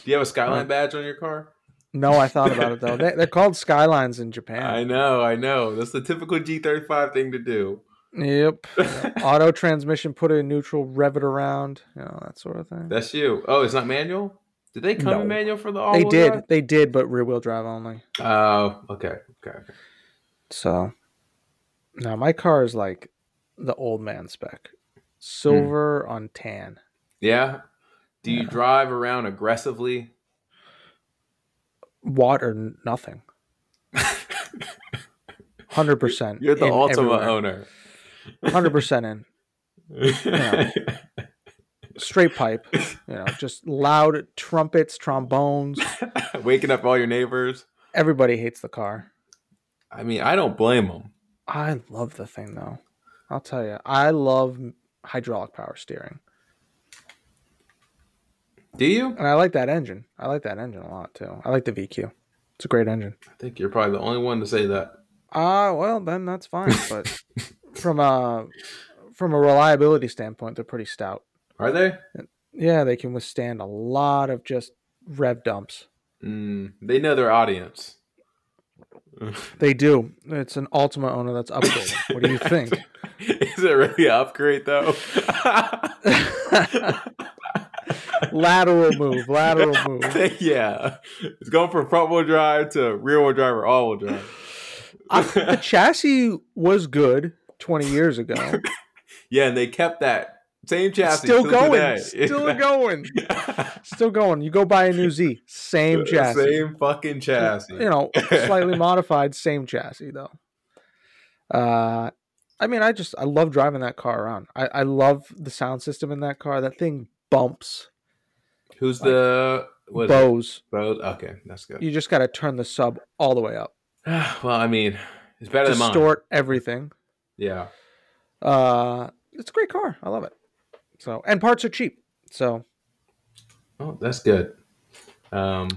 [0.05, 1.51] you have a Skyline badge on your car?
[1.95, 2.97] No, I thought about it though.
[2.97, 4.63] They, they're called Skylines in Japan.
[4.65, 5.75] I know, I know.
[5.77, 7.81] That's the typical G35 thing to do.
[8.15, 8.67] Yep.
[9.23, 12.89] Auto transmission, put it in neutral, rev it around, you know that sort of thing.
[12.89, 13.43] That's you.
[13.49, 14.39] Oh, it's not manual?
[14.75, 15.21] Did they come No.
[15.23, 18.03] in manual for the all they did, they did, but rear wheel drive only.
[18.21, 19.09] Oh, okay.
[19.47, 19.59] Okay.
[19.59, 19.73] okay.
[20.51, 20.93] So
[21.97, 23.11] now my car is like
[23.59, 24.71] the old man spec,
[25.19, 26.79] silver on tan.
[27.21, 27.61] Yeah.
[28.23, 28.49] Do you Yeah.
[28.51, 30.13] drive around aggressively?
[32.03, 33.23] Water, n- nothing.
[35.69, 36.43] Hundred percent.
[36.43, 37.67] You're the Altima owner.
[38.45, 39.25] Hundred percent in.
[41.99, 45.79] straight pipe, you know, just loud trumpets, trombones.
[46.43, 47.67] Waking up all your neighbors.
[47.95, 49.13] Everybody hates the car.
[49.91, 51.11] I mean, I don't blame them.
[51.47, 52.79] I love the thing though.
[53.29, 54.59] I'll tell you, I love
[55.05, 56.21] hydraulic power steering,
[58.77, 59.07] Do you?
[59.17, 60.07] and I like that engine.
[60.19, 61.41] I like that engine a lot too.
[61.45, 62.13] I like the VQ.
[62.57, 63.17] It's a great engine.
[63.29, 64.93] I think you're probably the only one to say that.
[65.33, 66.73] Ah, well then that's fine.
[66.89, 67.23] But
[67.75, 68.47] from a
[69.15, 71.23] from a reliability standpoint, they're pretty stout.
[71.59, 71.93] Are they?
[72.53, 74.73] Yeah, they can withstand a lot of just
[75.07, 75.87] rev dumps.
[76.25, 77.97] Mm, they know their audience.
[79.59, 80.13] They do.
[80.27, 82.15] It's an Altima owner that's upgrading.
[82.15, 82.73] what do you think?
[83.21, 84.95] Is it really an upgrade though?
[88.33, 90.41] lateral move, lateral move.
[90.41, 90.97] yeah,
[91.41, 94.97] it's going from front wheel drive to rear wheel drive or all wheel drive.
[95.11, 98.35] I, the chassis was good 20 years ago.
[99.31, 101.29] yeah, and they kept that same chassis.
[101.29, 102.27] Still going, today.
[102.27, 103.07] still going,
[103.83, 104.41] still going.
[104.43, 106.43] You go buy a new Z, same chassis.
[106.43, 107.75] Same fucking chassis.
[107.75, 110.31] You know, slightly modified, same chassis though.
[111.53, 112.11] Uh,
[112.59, 114.49] I mean, I just I love driving that car around.
[114.57, 116.61] I, I love the sound system in that car.
[116.61, 117.91] That thing bumps.
[118.79, 120.09] Who's the what?
[120.09, 120.63] Bose.
[120.73, 121.01] Bose?
[121.01, 121.81] Okay, that's good.
[121.81, 123.75] You just got to turn the sub all the way up.
[124.07, 124.99] well, I mean,
[125.41, 125.89] it's better than mine.
[125.91, 126.93] Distort everything.
[127.43, 127.67] Yeah.
[128.41, 129.97] Uh, it's a great car.
[130.01, 130.33] I love it.
[131.01, 131.99] So, and parts are cheap.
[132.31, 132.65] So,
[133.81, 134.53] Oh, that's good.
[135.33, 135.69] Um,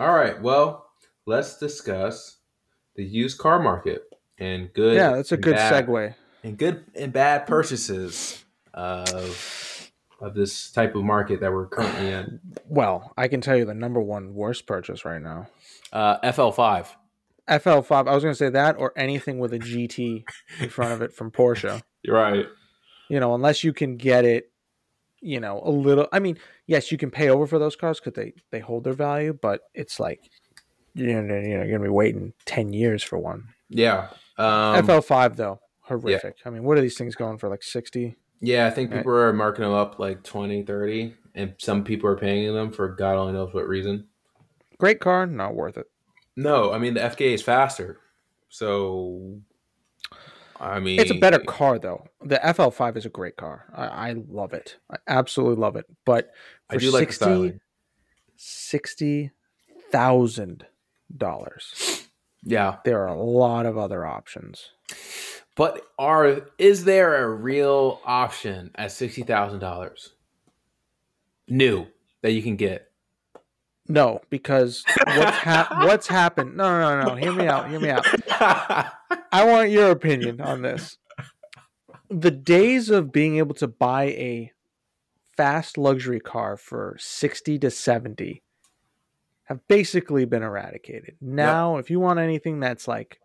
[0.00, 0.40] all right.
[0.42, 0.88] Well,
[1.24, 2.38] let's discuss
[2.96, 4.02] the used car market
[4.38, 4.96] and good.
[4.96, 6.14] yeah, that's a good bad, segue.
[6.42, 12.40] And good and bad purchases of of this type of market that we're currently in.
[12.66, 15.46] Well, I can tell you the number one worst purchase right now.
[15.92, 16.88] Uh, FL5.
[17.48, 18.08] FL5.
[18.08, 20.24] I was going to say that or anything with a GT
[20.60, 21.82] in front of it from Porsche.
[22.02, 22.46] You're right.
[23.08, 24.50] You know, unless you can get it,
[25.20, 26.06] you know, a little.
[26.12, 28.92] I mean, yes, you can pay over for those cars because they they hold their
[28.94, 30.20] value, but it's like
[30.94, 33.44] you know, you you're going to be waiting ten years for one.
[33.68, 34.08] Yeah.
[34.38, 36.36] Um, FL5 though, horrific.
[36.44, 37.48] I mean, what are these things going for?
[37.48, 38.16] Like sixty?
[38.40, 38.98] Yeah, I think Right.
[38.98, 42.88] people are marking them up like 20, 30, and some people are paying them for
[42.88, 44.08] God only knows what reason.
[44.78, 45.86] Great car, not worth it.
[46.36, 48.00] No, I mean the FK is faster.
[48.48, 49.38] So
[50.60, 52.06] I mean It's a better car though.
[52.22, 53.66] The FL5 is a great car.
[53.74, 54.76] I, I love it.
[54.90, 55.86] I absolutely love it.
[56.04, 56.30] But
[56.70, 57.60] I for do like the 60 styling.
[58.36, 59.30] sixty
[59.90, 60.66] thousand
[61.16, 62.06] dollars.
[62.42, 62.76] Yeah.
[62.84, 64.70] There are a lot of other options.
[65.56, 70.12] But are is there a real option at sixty thousand dollars?
[71.48, 71.86] New
[72.22, 72.90] that you can get.
[73.86, 76.56] No, because what's hap- what's happened?
[76.56, 77.14] No, no, no, no.
[77.16, 77.68] Hear me out.
[77.68, 78.06] Hear me out.
[79.30, 80.96] I want your opinion on this.
[82.08, 84.52] The days of being able to buy a
[85.36, 88.42] fast luxury car for 60 to 70
[89.44, 91.16] have basically been eradicated.
[91.20, 93.20] Now, if you want anything that's like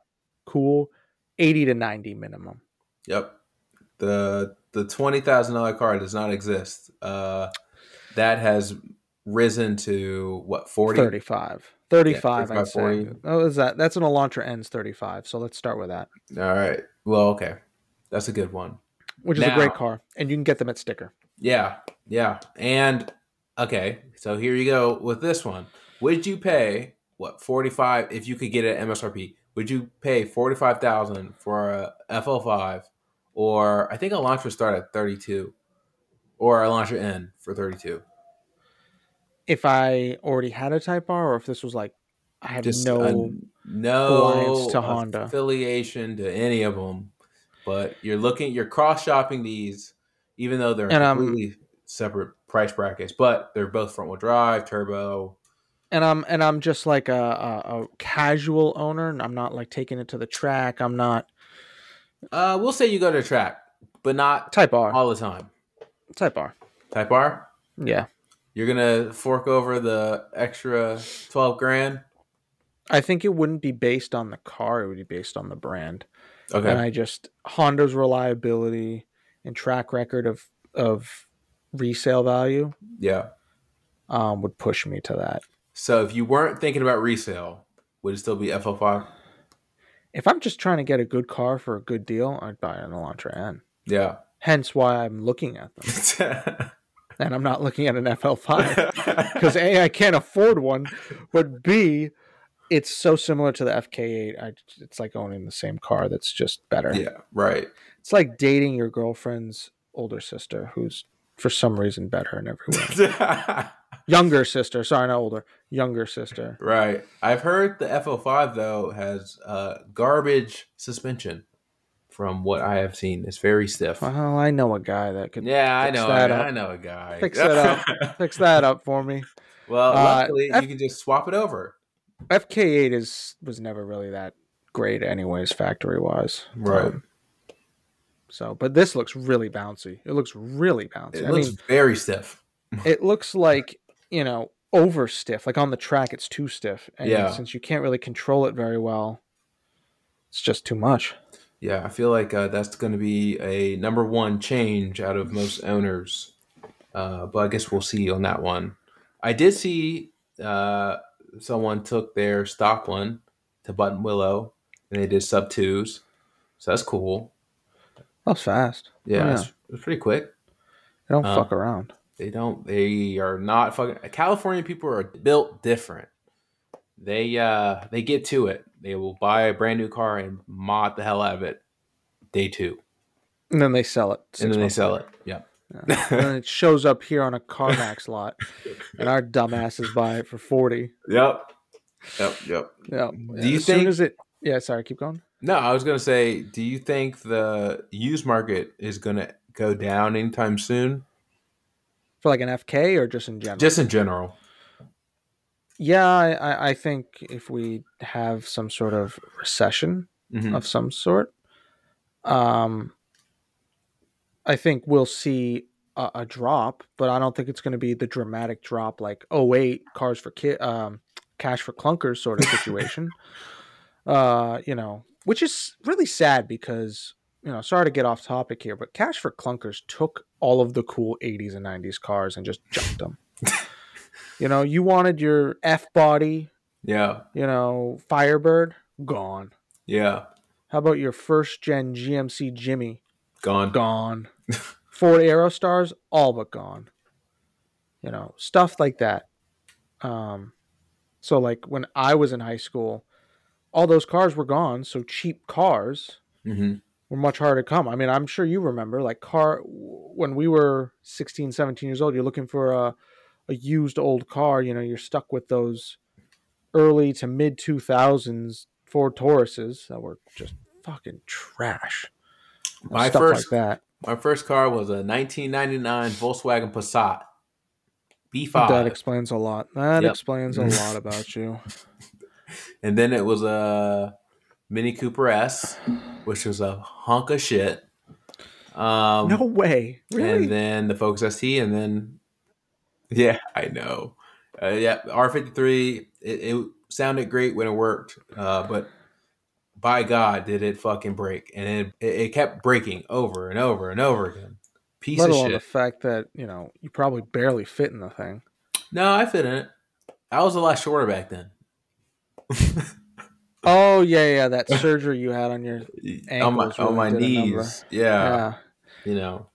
[0.45, 0.89] cool,
[1.37, 2.61] 80 to 90 minimum.
[3.07, 3.35] Yep.
[3.99, 6.91] The the twenty thousand dollar car does not exist.
[7.01, 7.49] Uh
[8.15, 8.75] that has
[9.33, 10.99] risen to what 40?
[10.99, 11.75] 35.
[11.89, 12.79] 35, 35, I'd say.
[13.05, 13.09] 40.
[13.23, 13.77] Oh, is that?
[13.77, 15.27] That's an Elantra Ns 35.
[15.27, 16.81] So let's start with that, All right.
[17.05, 17.55] Well, okay.
[18.11, 18.77] That's a good one.
[19.23, 20.01] which is a great car.
[20.15, 21.13] And you can get them at sticker.
[21.39, 22.39] Yeah, yeah.
[22.55, 23.11] And
[23.57, 25.65] okay, so here you go with this one.
[26.01, 29.35] Would you pay what forty five if you could get it MSRP?
[29.55, 32.83] Would you pay forty five thousand for a FL five,
[33.33, 35.53] or I think Elantra start at thirty two,
[36.37, 38.01] or Elantra N for thirty two?
[39.49, 41.93] If I already had a Type R or if this was like,
[42.41, 43.01] I had Just no.
[43.01, 43.31] a-
[43.65, 45.23] no alliance to Honda.
[45.23, 47.11] affiliation to any of them,
[47.65, 49.93] but you're looking, you're cross shopping these,
[50.37, 54.65] even though they're And, um, completely separate price brackets, but they're both front wheel drive,
[54.65, 55.35] turbo.
[55.91, 59.09] and I'm and I'm just like a, a, a casual owner.
[59.09, 60.79] and I'm not like taking it to the track.
[60.81, 61.27] I'm not
[62.31, 63.61] Uh, we'll say you go to the track,
[64.03, 64.91] but not Type R.
[64.91, 65.49] all the time.
[66.15, 66.55] Type R.
[66.91, 68.05] Type R, Yeah,
[68.53, 72.01] you're gonna fork over the extra twelve grand.
[72.89, 74.81] I think it wouldn't be based on the car.
[74.81, 76.05] It would be based on the brand.
[76.51, 79.05] Okay, And I just Honda's reliability
[79.45, 81.27] and track record of of
[81.73, 83.27] resale value yeah.
[84.07, 85.43] um, would push me to that.
[85.73, 87.65] So if you weren't thinking about resale,
[88.01, 89.05] would it still be FL5?
[90.13, 92.75] If I'm just trying to get a good car for a good deal, I'd buy
[92.75, 93.61] an Elantra N.
[93.85, 94.17] Yeah.
[94.39, 96.71] Hence why I'm looking at them,
[97.19, 100.87] and I'm not looking at an FL5 because a I can't afford one,
[101.31, 102.09] but b
[102.69, 104.41] it's so similar to the FK8.
[104.41, 106.93] I, it's like owning the same car that's just better.
[106.95, 107.67] yeah, right.
[107.99, 111.05] It's like dating your girlfriend's older sister, who's
[111.37, 113.65] for some reason better in every way.
[114.07, 115.45] Younger sister, sorry, not older.
[115.69, 116.57] Younger sister.
[116.61, 117.03] right.
[117.21, 121.43] I've heard the FL5 though has uh, garbage suspension.
[122.19, 124.01] From what I have seen, it's very stiff.
[124.01, 126.05] Well, I know a guy that could Yeah, I know.
[126.09, 126.47] that I.
[126.47, 127.17] I know a guy.
[127.21, 127.57] Fix that
[127.97, 128.17] up.
[128.17, 129.23] fix that up for me.
[129.69, 131.75] well, Uh, F- you can just swap it over.
[132.29, 134.33] FK8 is was never really that
[134.73, 136.45] great, anyways, factory wise.
[136.57, 136.91] Right.
[138.29, 139.99] so, but this looks really bouncy.
[140.03, 141.21] It looks really bouncy.
[141.21, 142.43] It I looks mean, very stiff.
[142.83, 143.79] it looks like
[144.11, 145.47] you know over stiff.
[145.47, 146.89] Like on the track, it's too stiff.
[146.97, 147.31] And Yeah.
[147.31, 149.21] since you can't really control it very well,
[150.29, 151.15] it's just too much.
[151.61, 155.31] Yeah, I feel like uh, that's going to be a number one change out of
[155.31, 156.33] most owners.
[156.93, 158.75] Uh, but I guess we'll see on that one.
[159.21, 160.97] I did see uh,
[161.39, 163.19] someone took their stock one
[163.65, 164.51] to Buttonwillow
[164.89, 166.01] and they did sub twos.
[166.57, 167.31] So that's cool.
[167.95, 168.89] That was fast.
[169.05, 170.33] Yeah, Oh, It's, it was pretty quick.
[171.07, 171.93] They don't Uh, fuck around.
[172.17, 172.65] They don't.
[172.65, 174.09] They are not fucking.
[174.11, 176.07] California people are built different.
[177.01, 178.65] They uh they get to it.
[178.81, 181.61] They will buy a brand new car and mod the hell out of it.
[182.31, 182.79] Day two,
[183.51, 184.21] And then they sell it.
[184.41, 185.05] and then they sell later.
[185.05, 185.15] it.
[185.25, 185.41] Yeah.
[185.73, 186.05] Yeah.
[186.11, 188.35] and then it shows up here on a CarMax lot,
[188.97, 190.91] and our dumbasses buy it for forty.
[191.07, 191.41] Yep.
[192.19, 192.35] Yep.
[192.47, 192.71] Yep.
[192.91, 193.11] Yeah.
[193.41, 194.17] Do you as soon think- as it?
[194.41, 194.59] Yeah.
[194.59, 194.83] Sorry.
[194.83, 195.21] Keep going.
[195.41, 200.15] No, I was gonna say, do you think the used market is gonna go down
[200.15, 201.03] anytime soon?
[202.21, 203.57] For like an FK or just in general?
[203.57, 204.35] Just in general.
[205.79, 210.55] Yeah, I, I- think if we have some sort of recession Mhm.
[210.55, 211.33] of some sort,
[212.23, 212.93] um,
[214.45, 215.65] I think we'll see
[215.95, 219.25] a, a drop, but I don't think it's going to be the dramatic drop like
[219.31, 220.99] 08 cars for kid, um,
[221.37, 223.09] cash for clunkers sort of situation.
[224.05, 228.61] uh, you know, which is really sad because you know, sorry to get off topic
[228.61, 232.45] here, but Cash for Clunkers took all of the cool 80s and 90s cars and
[232.45, 233.17] just junked them.
[234.39, 236.49] you know, you wanted your F body,
[236.83, 237.21] Yeah.
[237.33, 238.75] you know, Firebird,
[239.05, 239.51] gone.
[239.85, 240.25] Yeah.
[240.69, 243.01] How about your first gen GMC Jimmy?
[243.41, 243.71] Gone.
[243.71, 244.27] Gone.
[244.91, 246.89] Ford Aerostars, all but gone.
[248.01, 249.25] You know, stuff like that.
[250.01, 250.53] Um,
[251.21, 253.05] so like when I was in high school,
[253.73, 254.83] all those cars were gone.
[254.83, 256.75] So cheap cars hmm
[257.09, 257.87] were much harder to come.
[257.87, 262.13] I mean, I'm sure you remember like car when we were 16, 17 years old,
[262.13, 262.95] you're looking for a,
[263.49, 265.97] a used old car, you know, you're stuck with those
[266.73, 272.05] early to mid 2000s Ford Tauruses that were just fucking trash.
[272.83, 273.81] My Stuff first- like that.
[274.07, 277.21] My first car was a 1999 Volkswagen Passat
[278.33, 279.67] B5, That explains a lot.
[279.75, 280.11] That Yep.
[280.11, 281.59] explains a lot about you.
[282.83, 284.15] and then it was a
[284.69, 285.75] Mini Cooper S,
[286.25, 287.83] which was a hunk of shit.
[288.75, 290.01] Um, no way.
[290.13, 290.43] Really?
[290.43, 292.18] and then the Focus ST, and then
[293.09, 294.15] yeah, I know.
[294.61, 296.07] Uh, yeah, R53.
[296.21, 298.89] It, it sounded great when it worked, uh, but
[299.75, 301.51] by God, did it fucking break?
[301.55, 304.57] And it, it, it kept breaking over and over and over again.
[304.99, 305.51] Piece Let of shit.
[305.53, 308.41] the fact that, you know, you probably barely fit in the thing.
[308.91, 309.69] no, I fit in it.
[310.31, 311.51] I was a lot shorter back then.
[313.63, 314.47] Oh, yeah, yeah.
[314.47, 315.81] That surgery you had on your.
[316.31, 317.85] on my Ankles on my did a knees.
[317.89, 318.53] Yeah, yeah.
[319.03, 319.47] you know.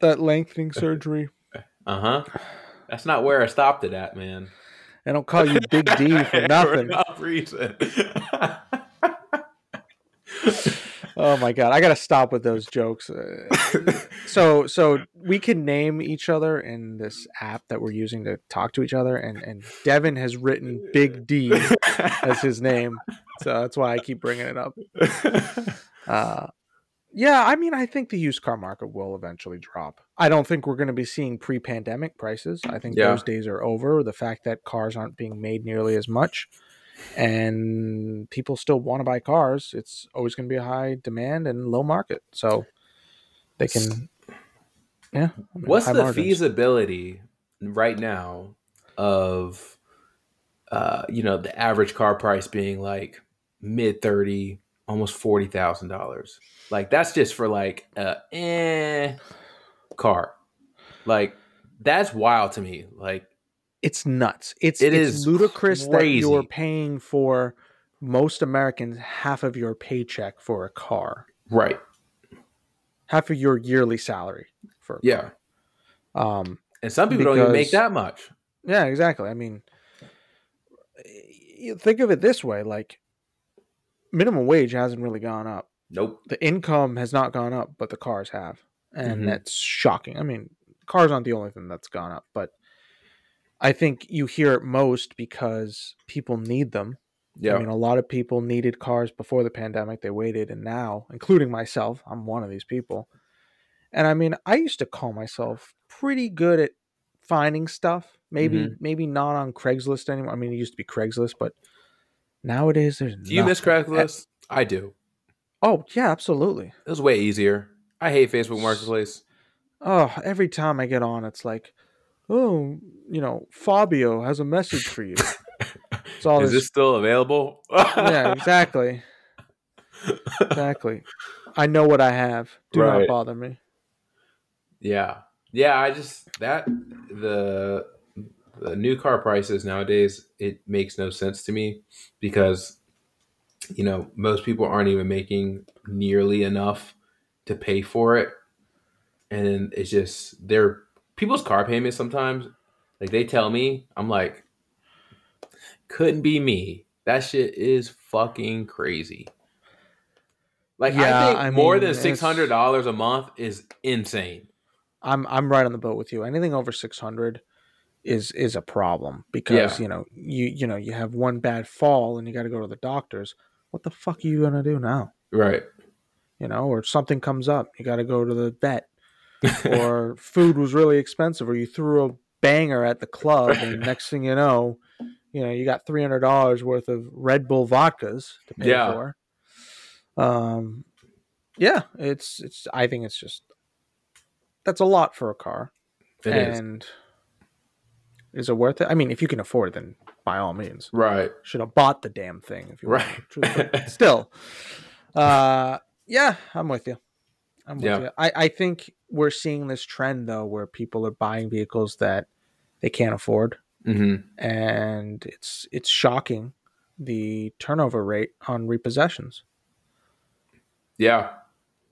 [0.00, 1.28] That lengthening surgery.
[1.86, 2.24] Uh huh.
[2.88, 4.48] That's not where I stopped it at, man.
[5.04, 6.88] They don't call you Big D for nothing.
[6.88, 7.76] no reason.
[11.20, 13.10] Oh my god, I gotta stop with those jokes.
[13.10, 13.48] Uh,
[14.26, 18.70] so, so we can name each other in this app that we're using to talk
[18.74, 21.52] to each other, and and Devin has written Big D
[22.22, 22.96] as his name,
[23.42, 24.78] so that's why I keep bringing it up.
[26.06, 26.46] Uh,
[27.18, 30.00] yeah, I mean, I think the used car market will eventually drop.
[30.16, 32.62] I don't think we're going to be seeing pre-pandemic prices.
[32.64, 33.08] I think Yeah.
[33.08, 34.04] those days are over.
[34.04, 36.48] The fact that cars aren't being made nearly as much,
[37.16, 41.48] and people still want to buy cars, it's always going to be a high demand
[41.48, 42.22] and low market.
[42.32, 42.66] So
[43.58, 44.08] they can,
[45.12, 45.30] yeah.
[45.34, 46.24] I mean, What's the margins.
[46.24, 47.20] feasibility
[47.60, 48.54] right now
[48.96, 49.76] of,
[50.70, 53.20] uh, you know, the average car price being like
[53.60, 56.40] mid thirty, almost forty thousand dollars?
[56.70, 59.16] Like that's just for like a eh
[59.96, 60.32] car.
[61.06, 61.36] Like
[61.80, 62.86] that's wild to me.
[62.96, 63.26] Like
[63.82, 64.54] It's nuts.
[64.60, 67.54] It's It it's is ludicrous that you're paying for
[68.00, 71.26] most Americans half of your paycheck for a car.
[71.50, 71.78] right,
[73.06, 74.46] half of your yearly salary
[74.78, 75.30] for a yeah.
[76.14, 76.40] car.
[76.40, 78.30] Um, And some people don't even make that much.
[78.64, 79.28] yeah, exactly.
[79.28, 79.62] I mean,
[81.78, 83.00] think of it this way: like
[84.12, 85.68] minimum wage hasn't really gone up.
[85.90, 86.20] Nope.
[86.28, 88.60] The income has not gone up, but the cars have,
[88.94, 89.26] and Mhm.
[89.26, 90.18] that's shocking.
[90.18, 90.50] I mean,
[90.86, 92.50] cars aren't the only thing that's gone up, but
[93.60, 96.98] I think you hear it most because people need them.
[97.36, 97.54] Yeah.
[97.56, 100.00] I mean, a lot of people needed cars before the pandemic.
[100.02, 103.08] They waited, and now, including myself, I'm one of these people.
[103.92, 106.72] And I mean, I used to call myself pretty good at
[107.22, 108.16] finding stuff.
[108.30, 108.74] Maybe, Mm-hmm.
[108.80, 110.32] maybe not on Craigslist anymore.
[110.32, 111.54] I mean, it used to be Craigslist, but
[112.42, 113.16] nowadays there's.
[113.16, 113.60] Do you miss.
[113.60, 114.26] Craigslist?
[114.50, 114.94] I do.
[115.62, 116.72] Oh yeah, absolutely.
[116.86, 117.68] It was way easier.
[118.00, 119.22] I hate Facebook Marketplace.
[119.80, 121.72] Oh, every time I get on, it's like,
[122.28, 122.78] oh,
[123.10, 125.14] you know, Fabio has a message for you.
[126.16, 127.62] It's all Is this this still available?
[127.70, 129.02] yeah, exactly.
[130.40, 131.02] exactly.
[131.56, 132.50] I know what I have.
[132.72, 133.00] Do Right.
[133.00, 133.58] not bother me.
[134.80, 135.18] Yeah.
[135.52, 137.86] Yeah, I just that the
[138.60, 141.82] the new car prices nowadays it makes no sense to me
[142.20, 142.78] because
[143.74, 146.94] you know, most people aren't even making nearly enough
[147.46, 148.30] to pay for it.
[149.30, 150.82] And it's just they're
[151.16, 152.46] people's car payments sometimes
[153.00, 154.44] like they tell me, I'm like
[155.88, 156.84] couldn't be me.
[157.04, 159.26] That shit is fucking crazy.
[160.78, 164.48] Like Yeah, I think I more mean, than six hundred dollars a month is insane.
[165.02, 166.24] I'm I'm right on the boat with you.
[166.24, 167.40] Anything over 600
[168.08, 169.82] is is a problem because Yeah.
[169.82, 172.60] you know you you know you have one bad fall and you got to go
[172.60, 173.34] to the doctors.
[173.70, 175.12] What the fuck are you gonna do now?
[175.32, 175.62] Right.
[176.40, 178.88] You know, or something comes up, you got to go to the vet,
[179.64, 184.08] or food was really expensive, or you threw a banger at the club, and next
[184.08, 184.78] thing you know,
[185.32, 188.92] you know you got three hundred dollars worth of Red Bull vodkas to pay Yeah.
[188.92, 189.16] for.
[190.16, 190.84] Um,
[191.56, 192.66] yeah, it's it's.
[192.72, 193.42] I think it's just
[194.64, 195.72] that's a lot for a car.
[196.24, 196.58] It is.
[196.58, 196.88] and is
[198.48, 198.88] it worth it?
[198.90, 201.30] I mean, if you can afford it, then by all means, Right.
[201.42, 203.02] should have bought the damn thing if you want.
[203.04, 203.28] Right.
[203.30, 204.30] truth, Still,
[205.14, 206.98] uh, yeah, I'm with you.
[207.66, 208.00] I'm with Yeah.
[208.00, 208.10] you.
[208.18, 212.26] I, I think we're seeing this trend though, where people are buying vehicles that
[212.80, 216.52] they can't afford, hmm and it's it's shocking
[216.98, 219.42] the turnover rate on repossessions.
[220.98, 221.30] Yeah.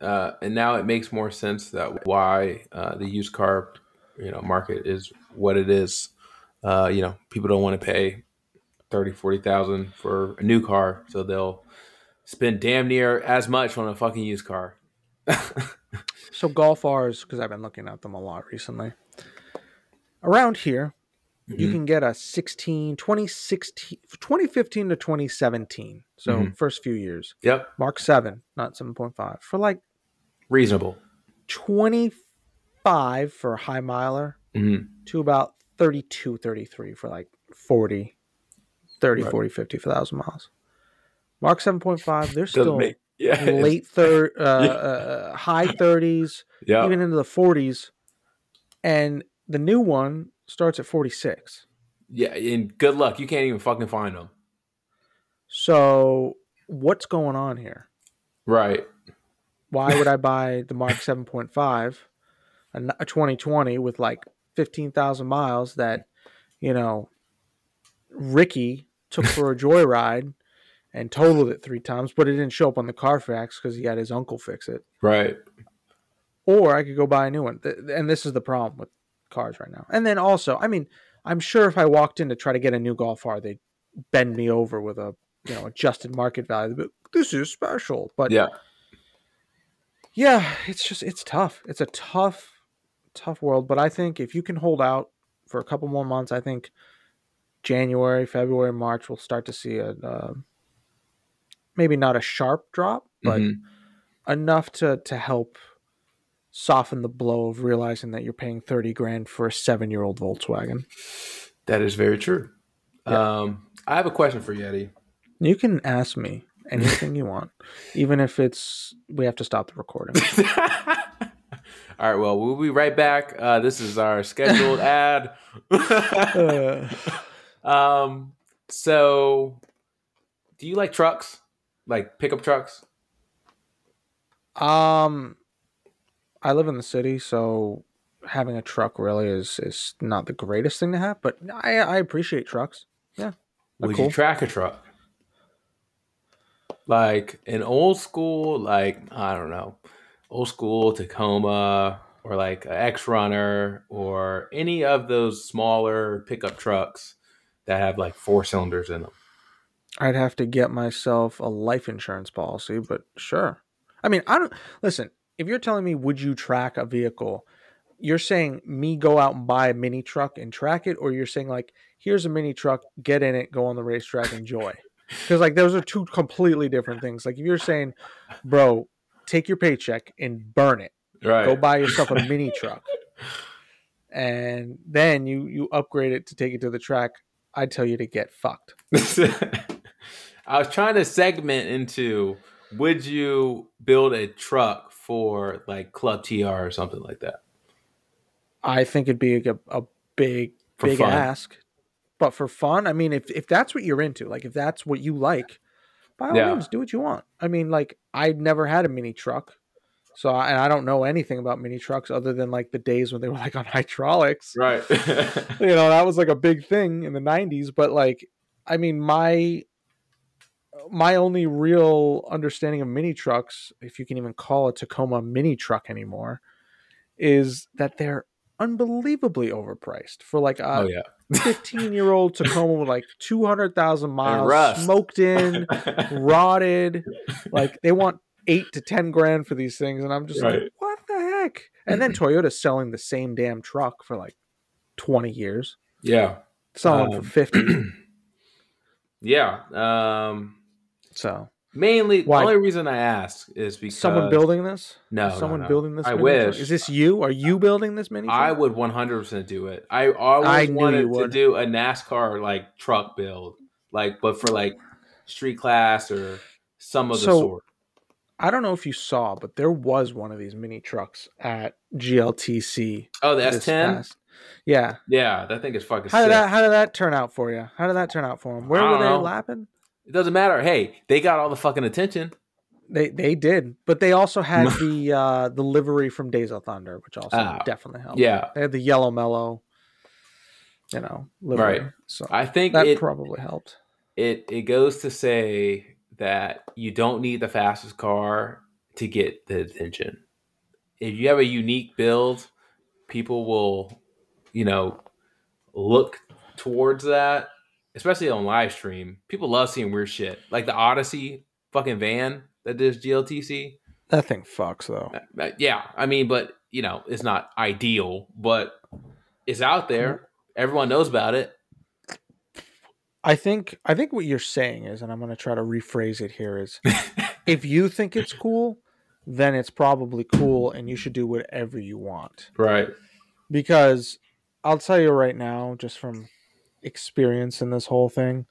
[0.01, 3.73] Uh, and now it makes more sense that why uh, the used car,
[4.19, 6.11] you know, market is what it is.
[6.67, 8.25] Uh, you know, people don't want to pay
[8.91, 11.63] 30, 40,000 for a new car, so they'll
[12.25, 14.75] spend damn near as much on a fucking used car.
[16.33, 18.93] So Golf R's, because I've been looking at them a lot recently.
[20.23, 20.93] Around here,
[21.47, 21.71] you Mhm.
[21.71, 26.05] can get a 16, 2016, 2015 to 2017.
[26.19, 26.57] So Mhm.
[26.57, 27.35] first few years.
[27.43, 27.69] Yep.
[27.79, 29.43] Mark 7, not 7.5.
[29.43, 29.81] For like
[30.51, 30.99] Reasonable.
[31.49, 38.17] 25 for a high miler hmm to about 32, 33 for like 40,
[39.01, 39.31] 30, Right.
[39.31, 40.51] 40, 50 for 1,000 miles.
[41.41, 43.43] Mark 7.5, they're still make yeah.
[43.45, 44.71] late third, uh, Yeah.
[44.73, 46.45] uh, high 30s.
[46.67, 46.85] Yeah.
[46.87, 47.91] even into the 40s
[48.83, 51.67] and the new one starts at 46
[52.09, 52.35] yeah.
[52.35, 53.19] And good luck.
[53.19, 54.31] You can't even fucking find them.
[55.49, 57.89] so what's going on here
[58.47, 58.85] Right.
[59.71, 61.97] why would i buy the mark 7.5
[62.75, 64.25] a n- a 2020 with like
[64.57, 66.07] 15000 miles that
[66.61, 67.09] you know
[68.11, 70.33] ricky took for a joyride
[70.95, 73.85] and totaled it three times but it didn't show up on the carfax because he
[73.85, 75.37] had his uncle fix it Right.
[76.47, 77.61] or I could go buy a new one.
[77.65, 78.89] And this is the problem with
[79.31, 79.85] cars right now.
[79.91, 80.87] And then also, I mean,
[81.25, 83.59] I'm sure if I walked in to try to get a new Golf R, they'd
[84.13, 85.15] bend me over with a
[85.49, 86.75] you know adjusted market value.
[86.77, 88.13] But this is special.
[88.17, 88.47] But Yeah.
[90.15, 91.63] yeah, it's just it's tough.
[91.67, 92.56] It's a tough,
[93.17, 93.67] tough world.
[93.67, 95.11] But I think if you can hold out
[95.49, 96.71] for a couple more months, I think
[97.63, 100.35] January, February, March, we'll start to see a uh,
[101.77, 103.55] maybe not a sharp drop, but Mhm.
[104.29, 105.59] enough to to help
[106.51, 110.19] soften the blow of realizing that you're paying 30 grand for a seven year old
[110.21, 110.85] Volkswagen.
[111.67, 112.49] that is very true.
[113.07, 113.39] Yeah.
[113.41, 114.91] Um, I have a question for Yeti.
[115.39, 117.51] You can ask me anything you want,
[117.95, 120.17] even if it's we have to stop the recording.
[121.99, 123.35] All right, well, we'll be right back.
[123.39, 125.33] Uh, this is our scheduled ad.
[125.71, 126.89] Uh,
[127.65, 128.33] um,
[128.69, 129.59] so,
[130.59, 131.41] do you like trucks?
[131.87, 132.85] Like pickup trucks?
[134.57, 135.37] um,
[136.43, 137.85] I live in the city, so
[138.29, 141.21] having a truck really is is not the greatest thing to have.
[141.23, 142.87] But I I appreciate trucks.
[143.17, 143.33] Yeah,
[143.81, 144.07] Would cool.
[144.07, 144.85] you track a truck?
[146.87, 149.77] Like an old school, like, I don't know,
[150.31, 157.15] old school Tacoma or like X Runner or any of those smaller pickup trucks
[157.67, 159.11] that have like four cylinders in them.
[159.99, 163.63] I'd have to get myself a life insurance policy, but sure.
[164.03, 164.53] I mean, I don't
[164.83, 165.11] listen.
[165.39, 167.47] If you're telling me, would you track a vehicle?
[167.99, 171.27] You're saying me go out and buy a mini truck and track it, or you're
[171.27, 174.75] saying like, here's a mini truck, get in it, go on the racetrack, enjoy.
[175.09, 177.25] Because like those are two completely different things.
[177.25, 177.95] Like if you're saying,
[178.45, 178.89] bro,
[179.27, 181.45] take your paycheck and burn it, Right.
[181.45, 182.83] go buy yourself a mini truck,
[184.11, 187.13] and then you you upgrade it to take it to the track.
[187.55, 188.75] I'd tell you to get fucked.
[190.47, 192.37] I was trying to segment into
[192.77, 197.37] would you build a truck for like Club TR or something like that?
[198.63, 199.83] I think it'd be a, a
[200.17, 201.13] big, For big fun.
[201.13, 201.57] ask.
[202.19, 205.01] But for fun, I mean, if if that's what you're into, like if that's what
[205.01, 205.61] you like,
[206.19, 206.51] by all Yeah.
[206.51, 207.25] means, do what you want.
[207.41, 209.57] I mean, like I never had a mini truck,
[210.15, 213.13] so I, and I don't know anything about mini trucks other than like the days
[213.13, 214.55] when they were like on hydraulics.
[214.59, 214.83] Right.
[215.61, 217.75] You know, that was like a big thing in the '90s.
[217.75, 218.29] But like,
[218.67, 219.63] I mean, my
[220.91, 225.57] my only real understanding of mini trucks, if you can even call a Tacoma mini
[225.57, 226.41] truck anymore,
[227.19, 228.25] is that they're
[228.59, 231.03] unbelievably overpriced for like a oh yeah.
[231.43, 235.67] 15 year old Tacoma with like 200,000 miles smoked in,
[236.13, 237.05] rotted.
[237.53, 240.05] Like they want eight to 10 grand for these things.
[240.05, 241.63] And I'm just like, what the heck?
[241.87, 244.37] And then Toyota's selling the same damn truck for like
[244.99, 246.37] 20 years, yeah.
[246.75, 247.85] selling Um, for 50.
[249.23, 249.61] Yeah.
[249.73, 250.57] Um
[251.13, 252.41] So mainly Why?
[252.41, 254.97] the only reason I ask is because someone building this?
[255.11, 255.69] No, Is someone no.
[255.69, 256.07] building this?
[256.07, 256.23] I truck?
[256.23, 256.59] wish.
[256.59, 257.23] Is this you?
[257.23, 258.29] Are you building this mini?
[258.29, 259.87] I would 100% do it.
[259.91, 263.55] I always I wanted to do a NASCAR like truck build,
[263.93, 264.75] like but for like
[265.27, 266.41] street class or
[266.79, 267.63] some of the So- sort.
[268.39, 271.75] I don't know if you saw, but there was one of these mini trucks at
[271.97, 273.09] GLTC.
[273.23, 274.15] Oh, the S10.
[274.67, 274.97] Yeah.
[275.09, 276.11] Yeah, that thing is fucking.
[276.11, 277.69] How did that how did that turn out for you?
[277.77, 278.69] How did that turn out for them?
[278.69, 279.21] Where were don't they know.
[279.23, 279.67] lapping?
[280.07, 280.63] It doesn't matter.
[280.63, 282.33] Hey, they got all the fucking attention.
[282.89, 287.01] They they did, but they also had the uh the livery from Days of Thunder,
[287.05, 288.21] which also Ah, definitely helped.
[288.21, 289.63] Yeah, They had the yellow mellow,
[290.93, 291.81] you know, livery.
[291.81, 291.91] Right.
[292.07, 293.77] So I think that it, probably helped.
[294.17, 298.61] it it goes to say that you don't need the fastest car
[298.95, 300.19] to get the attention.
[301.01, 302.47] If you have a unique build,
[303.09, 304.01] people will,
[304.53, 305.03] you know,
[305.75, 306.21] look
[306.57, 307.49] towards that,
[307.97, 309.19] especially on live stream.
[309.29, 313.79] People love seeing weird shit, like the Odyssey fucking van that does GLTC.
[314.11, 315.11] That thing fucks though.
[315.39, 318.75] Uh, yeah, I mean, but you know, it's not ideal, but
[319.47, 320.29] it's out there.
[320.55, 321.53] Everyone knows about it.
[323.25, 326.21] I think I think what you're saying is, and I'm going to try to rephrase
[326.21, 326.81] it here, is
[327.47, 328.79] if you think it's cool,
[329.27, 332.51] then it's probably cool, and you should do whatever you want.
[332.57, 332.89] Right.
[333.51, 334.19] Because
[334.63, 336.29] I'll tell you right now, just from
[336.87, 338.47] experience in this whole thing,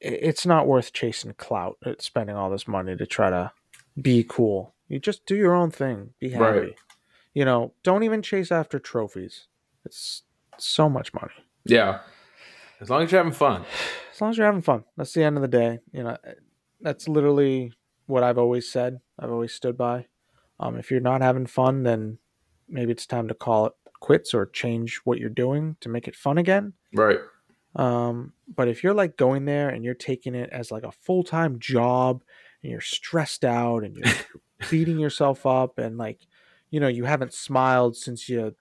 [0.00, 3.52] it's not worth chasing clout, uh, spending all this money to try to
[4.00, 4.74] be cool.
[4.88, 6.58] You just do your own thing, be happy.
[6.58, 6.74] Right.
[7.34, 9.46] You know, don't even chase after trophies.
[9.84, 10.22] It's
[10.58, 11.32] so much money.
[11.64, 12.00] Yeah.
[12.80, 13.64] As long as you're having fun.
[14.12, 16.16] as long as you're having fun that's the end of the day you know
[16.80, 17.72] that's literally
[18.06, 20.06] what i've always said i've always stood by
[20.60, 22.18] um, if you're not having fun then
[22.68, 26.16] maybe it's time to call it quits or change what you're doing to make it
[26.16, 27.18] fun again Right.
[27.76, 31.58] um, but if you're like going there and you're taking it as like a full-time
[31.58, 32.22] job
[32.62, 34.14] and you're stressed out and you're
[34.70, 36.20] beating yourself up and like
[36.70, 38.54] you know you haven't smiled since you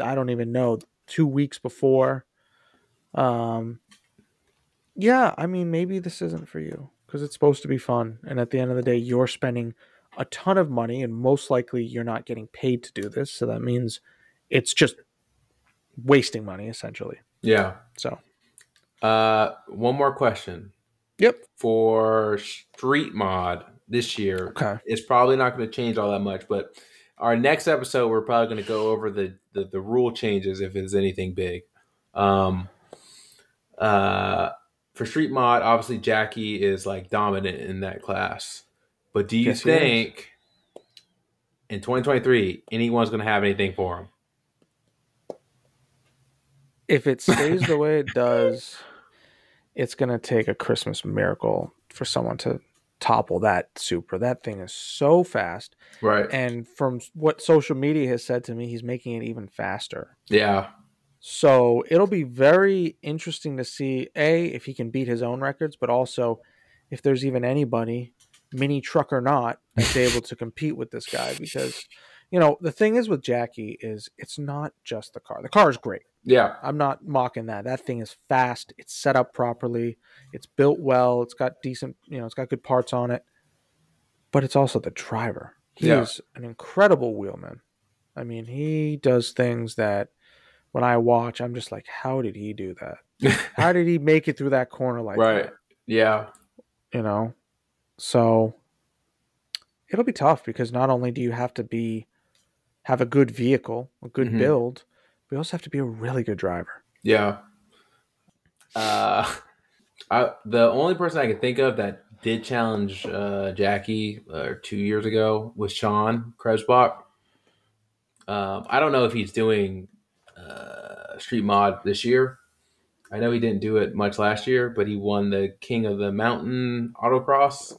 [0.00, 2.24] i don't even know two weeks before
[3.14, 3.80] um
[4.94, 8.38] yeah i mean maybe this isn't for you because it's supposed to be fun and
[8.38, 9.74] at the end of the day you're spending
[10.16, 13.46] a ton of money and most likely you're not getting paid to do this so
[13.46, 14.00] that means
[14.50, 14.96] it's just
[16.04, 17.74] wasting money essentially Yeah.
[17.96, 18.18] so
[19.02, 20.72] Uh, one more question
[21.18, 24.48] yep for Street Mod this year.
[24.48, 26.76] okay It's probably not going to change all that much, but
[27.18, 30.76] our next episode we're probably going to go over the, the the rule changes if
[30.76, 31.62] it's anything big.
[32.14, 32.68] Um,
[33.78, 34.50] uh,
[34.94, 38.64] for Street Mod, obviously Jackie is like dominant in that class.
[39.12, 39.62] But do you is.
[39.62, 40.30] think
[41.70, 44.08] in 2023 anyone's going to have anything for him?
[46.88, 48.76] If it stays the way it does,
[49.74, 52.60] it's gonna take a Christmas miracle for someone to
[53.00, 54.18] topple that super.
[54.18, 56.26] That thing is so fast, Right.
[56.32, 60.16] and from what social media has said to me, he's making it even faster.
[60.28, 60.68] Yeah.
[61.20, 65.76] So it'll be very interesting to see a if he can beat his own records,
[65.76, 66.40] but also
[66.90, 68.14] if there's even anybody,
[68.52, 71.34] mini truck or not, that's able to compete with this guy.
[71.38, 71.84] Because
[72.30, 75.40] you know the thing is with Jackie is it's not just the car.
[75.42, 76.02] The car is great.
[76.24, 76.56] Yeah.
[76.62, 77.64] I'm not mocking that.
[77.64, 78.72] That thing is fast.
[78.76, 79.96] It's set up properly.
[80.32, 81.22] It's built well.
[81.22, 83.24] It's got decent, you know, it's got good parts on it.
[84.30, 85.54] But it's also the driver.
[85.74, 86.02] He Yeah.
[86.02, 87.60] is an incredible wheelman.
[88.14, 90.08] I mean, he does things that
[90.72, 92.98] when I watch, I'm just like, how did he do that?
[93.56, 95.44] How did he make it through that corner like Right.
[95.44, 95.54] that?
[95.86, 96.26] Yeah.
[96.92, 97.32] You know?
[97.96, 98.54] So
[99.88, 102.06] it'll be tough because not only do you have to be
[102.88, 104.38] have a good vehicle, a good Mhm.
[104.38, 104.84] build,
[105.30, 106.82] We also have to be a really good driver.
[107.02, 107.40] Yeah.
[108.74, 109.30] Uh,
[110.10, 114.78] I, the only person I can think of that did challenge uh, Jackie uh, two
[114.78, 116.96] years ago was Sean Krebsbach.
[118.26, 119.88] Um, I don't know if he's doing
[120.34, 122.38] uh, Street Mod this year.
[123.12, 125.98] I know he didn't do it much last year, but he won the King of
[125.98, 127.72] the Mountain autocross.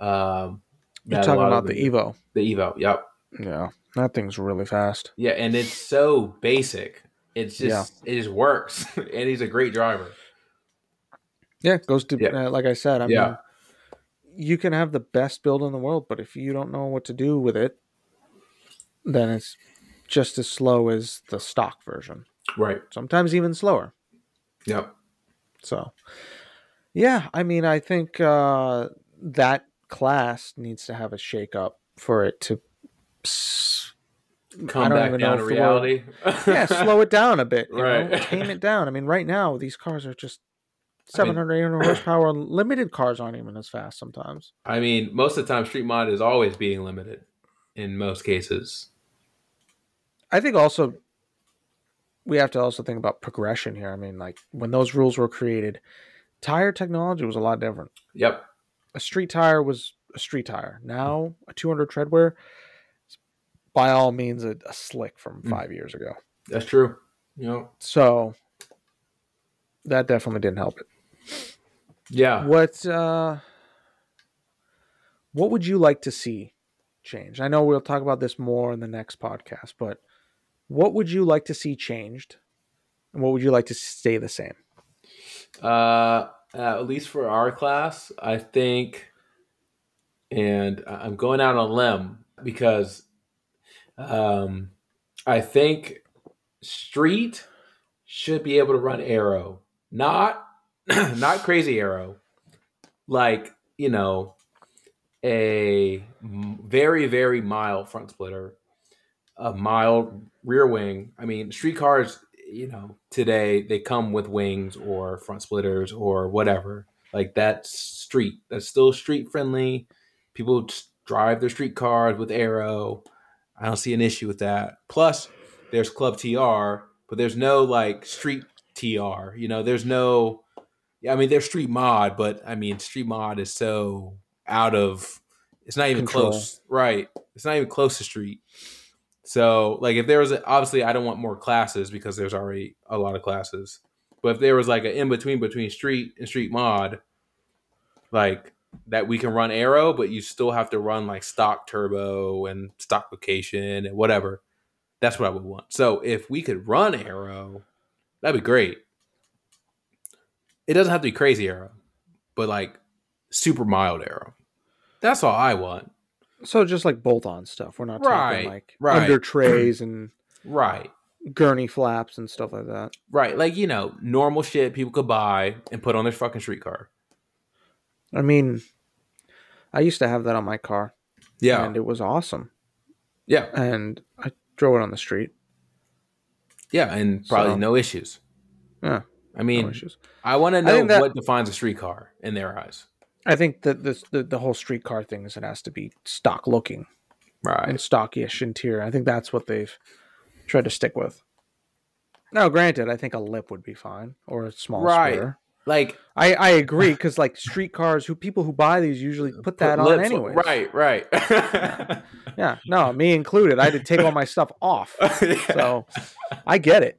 [0.00, 0.62] Um,
[1.04, 2.14] You're talking about of the Evo.
[2.32, 2.72] the Evo.
[2.78, 3.04] Yep.
[3.40, 5.12] Yeah, that thing's really fast.
[5.16, 7.02] Yeah, and it's so basic.
[7.34, 10.10] It's just it just works, and he's a great driver.
[11.62, 12.46] Yeah, goes to Yeah.
[12.46, 13.00] uh, like I said.
[13.00, 13.26] I Yeah.
[13.26, 13.38] mean,
[14.36, 17.04] you can have the best build in the world, but if you don't know what
[17.06, 17.78] to do with it,
[19.04, 19.56] then it's
[20.08, 22.26] just as slow as the stock version.
[22.56, 22.82] Right.
[22.92, 23.94] Sometimes even slower.
[24.66, 24.94] Yep.
[25.62, 25.92] So,
[26.92, 28.88] yeah, I mean, I think uh,
[29.22, 32.60] that class needs to have a shake up for it to.
[34.68, 36.02] Come back down to if the word- reality.
[36.46, 37.68] yeah, slow it down a bit.
[37.72, 38.08] You Right.
[38.10, 38.18] know?
[38.20, 38.86] Tame it down.
[38.86, 40.40] I mean, right now, these cars are just
[41.06, 42.32] 700, 800 horsepower.
[42.32, 44.52] Limited cars aren't even as fast sometimes.
[44.64, 47.24] I mean, most of the time, Street Mod is always being limited.
[47.74, 48.90] In most cases.
[50.30, 50.94] I think also
[52.24, 53.90] we have to also think about progression here.
[53.92, 55.80] I mean, like when those rules were created,
[56.40, 57.90] tire technology was a lot different.
[58.14, 58.44] Yep.
[58.94, 60.80] A street tire was a street tire.
[60.84, 62.34] Now a 200 treadwear,
[63.74, 65.50] by all means, a, a slick from Mm.
[65.50, 66.14] five years ago.
[66.48, 66.96] That's true.
[67.36, 67.68] You know.
[67.80, 68.34] So
[69.84, 70.86] that definitely didn't help it.
[72.10, 72.44] Yeah.
[72.46, 73.38] What uh,
[75.32, 76.52] what would you like to see
[77.02, 77.40] change?
[77.40, 80.00] I know we'll talk about this more in the next podcast, but
[80.68, 82.36] what would you like to see changed,
[83.12, 84.54] and what would you like to stay the same?
[85.62, 89.08] Uh, at least for our class, I think,
[90.30, 93.02] and I'm going out on a limb because,
[93.98, 94.70] um,
[95.26, 96.02] I think
[96.62, 97.46] street
[98.04, 100.46] should be able to run aero, not
[101.16, 102.16] not crazy aero,
[103.06, 104.34] like you know,
[105.24, 108.54] a very very mild front splitter,
[109.36, 111.12] a mild rear wing.
[111.18, 116.28] I mean, street cars, you know, today they come with wings or front splitters or
[116.28, 116.86] whatever.
[117.12, 118.34] Like that's street.
[118.50, 119.86] That's still street friendly.
[120.34, 120.68] People
[121.06, 123.04] drive their street cars with aero.
[123.56, 124.78] I don't see an issue with that.
[124.88, 125.28] Plus,
[125.70, 128.44] there's Club TR, but there's no like street
[128.74, 129.34] TR.
[129.36, 130.42] You know, there's no.
[131.00, 135.20] Yeah, I mean, there's street mod, but I mean, street mod is so out of.
[135.66, 136.30] It's not even Control.
[136.30, 137.08] close, right?
[137.34, 138.40] It's not even close to street.
[139.24, 142.76] So, like, if there was a, obviously, I don't want more classes because there's already
[142.88, 143.80] a lot of classes.
[144.22, 147.00] But if there was like an in between between street and street mod,
[148.10, 148.52] like
[148.88, 152.70] that we can run aero, but you still have to run like stock turbo and
[152.78, 154.42] stock location and whatever.
[155.00, 155.66] That's what I would want.
[155.70, 157.62] So if we could run aero,
[158.22, 158.78] that'd be great.
[160.66, 161.70] It doesn't have to be crazy aero,
[162.34, 162.78] but like
[163.30, 164.34] super mild aero.
[165.00, 165.90] That's all I want.
[166.44, 167.78] So just like bolt-on stuff.
[167.78, 169.02] We're not Right, talking like right.
[169.02, 170.10] under trays and
[170.44, 170.90] Right.
[171.32, 172.96] gurney flaps and stuff like that.
[173.10, 173.36] Right.
[173.36, 176.88] Like, you know, normal shit people could buy and put on their fucking streetcar.
[178.14, 178.62] I mean,
[179.72, 180.94] I used to have that on my car,
[181.40, 181.64] Yeah.
[181.64, 182.50] and it was awesome.
[183.26, 183.46] yeah.
[183.54, 185.30] And I drove it on the street.
[186.70, 186.92] Yeah.
[186.94, 188.20] And probably So- no issues.
[188.82, 189.02] Yeah,
[189.36, 189.96] I mean, no.
[190.22, 192.86] I want to know that- what defines a streetcar in their eyes.
[193.26, 195.92] I think that this the, the whole street car thing is it has to be
[196.04, 196.86] stock looking
[197.42, 197.66] Right.
[197.68, 198.82] and stockish interior.
[198.82, 199.76] I think that's what they've
[200.46, 201.22] tried to stick with.
[202.32, 205.32] Now, granted, I think a lip would be fine or a small Right.
[205.66, 209.58] Like, I, I agree because like street cars, who people who buy these usually put
[209.58, 210.32] that on anyway.
[210.34, 210.72] Right.
[210.74, 211.06] Right.
[212.36, 213.60] Yeah, no, me included.
[213.60, 215.36] I had to take all my stuff off, Yeah.
[215.54, 215.86] so
[216.44, 216.98] I get it.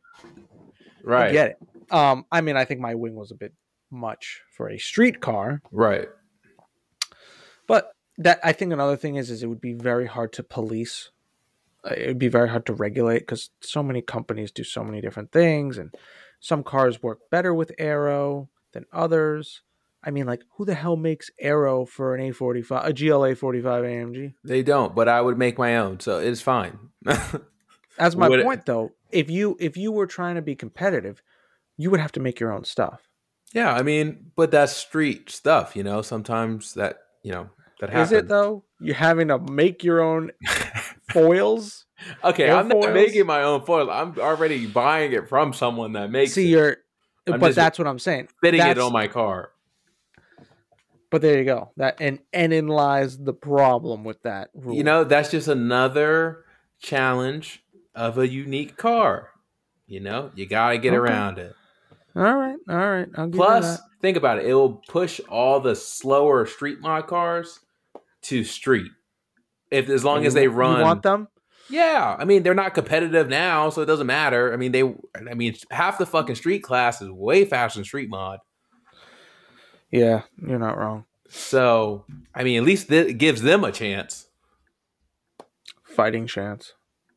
[1.03, 1.57] Right, I get it.
[1.93, 3.53] Um, I mean, I think my wing was a bit
[3.91, 6.07] much for a street car, Right.
[7.67, 11.11] but that I think another thing is is it would be very hard to police.
[11.83, 15.01] Uh, It would be very hard to regulate because so many companies do so many
[15.01, 15.93] different things, and
[16.39, 19.61] some cars work better with aero than others.
[20.03, 24.33] I mean, like, who the hell makes aero for an A45, a GLA 45 AMG?
[24.43, 26.77] They don't, but I would make my own, so it's fine.
[27.97, 28.91] That's my Would it- point, though.
[29.11, 31.21] If you if you were trying to be competitive,
[31.77, 33.07] you would have to make your own stuff.
[33.53, 36.01] yeah, I mean, but that's street stuff, you know.
[36.01, 37.49] Sometimes that, you know,
[37.79, 38.11] that happens.
[38.11, 38.65] Is it though?
[38.81, 40.31] You're having to make your own
[41.11, 41.81] foils.
[42.25, 43.89] Okay, I'm not making my own foil.
[43.89, 46.77] I'm already buying it from someone that makes See, it, you're,
[47.33, 48.29] I'm but that's what I'm saying.
[48.41, 49.51] fitting it on my car.
[51.11, 51.71] But there you go.
[51.77, 54.75] That and and in lies the problem with that rule.
[54.75, 56.43] You know, that's just another
[56.79, 57.63] challenge
[57.93, 59.29] of a unique car.
[59.87, 60.97] You know, you got to get Okay.
[60.97, 61.53] around it.
[62.15, 63.07] All right, all right.
[63.33, 64.45] Plus, think about it.
[64.45, 67.59] It will push all the slower street mod cars
[68.23, 68.91] to street.
[69.69, 71.27] If as long And as you- they you run want them.
[71.69, 74.53] Yeah, I mean they're not competitive now, so it doesn't matter.
[74.53, 74.83] I mean they,
[75.15, 78.39] I mean half the fucking street class is way faster than street mod.
[79.91, 81.05] Yeah, you're not wrong.
[81.27, 84.27] So I mean, at least it gives them a chance.
[85.83, 86.73] Fighting chance.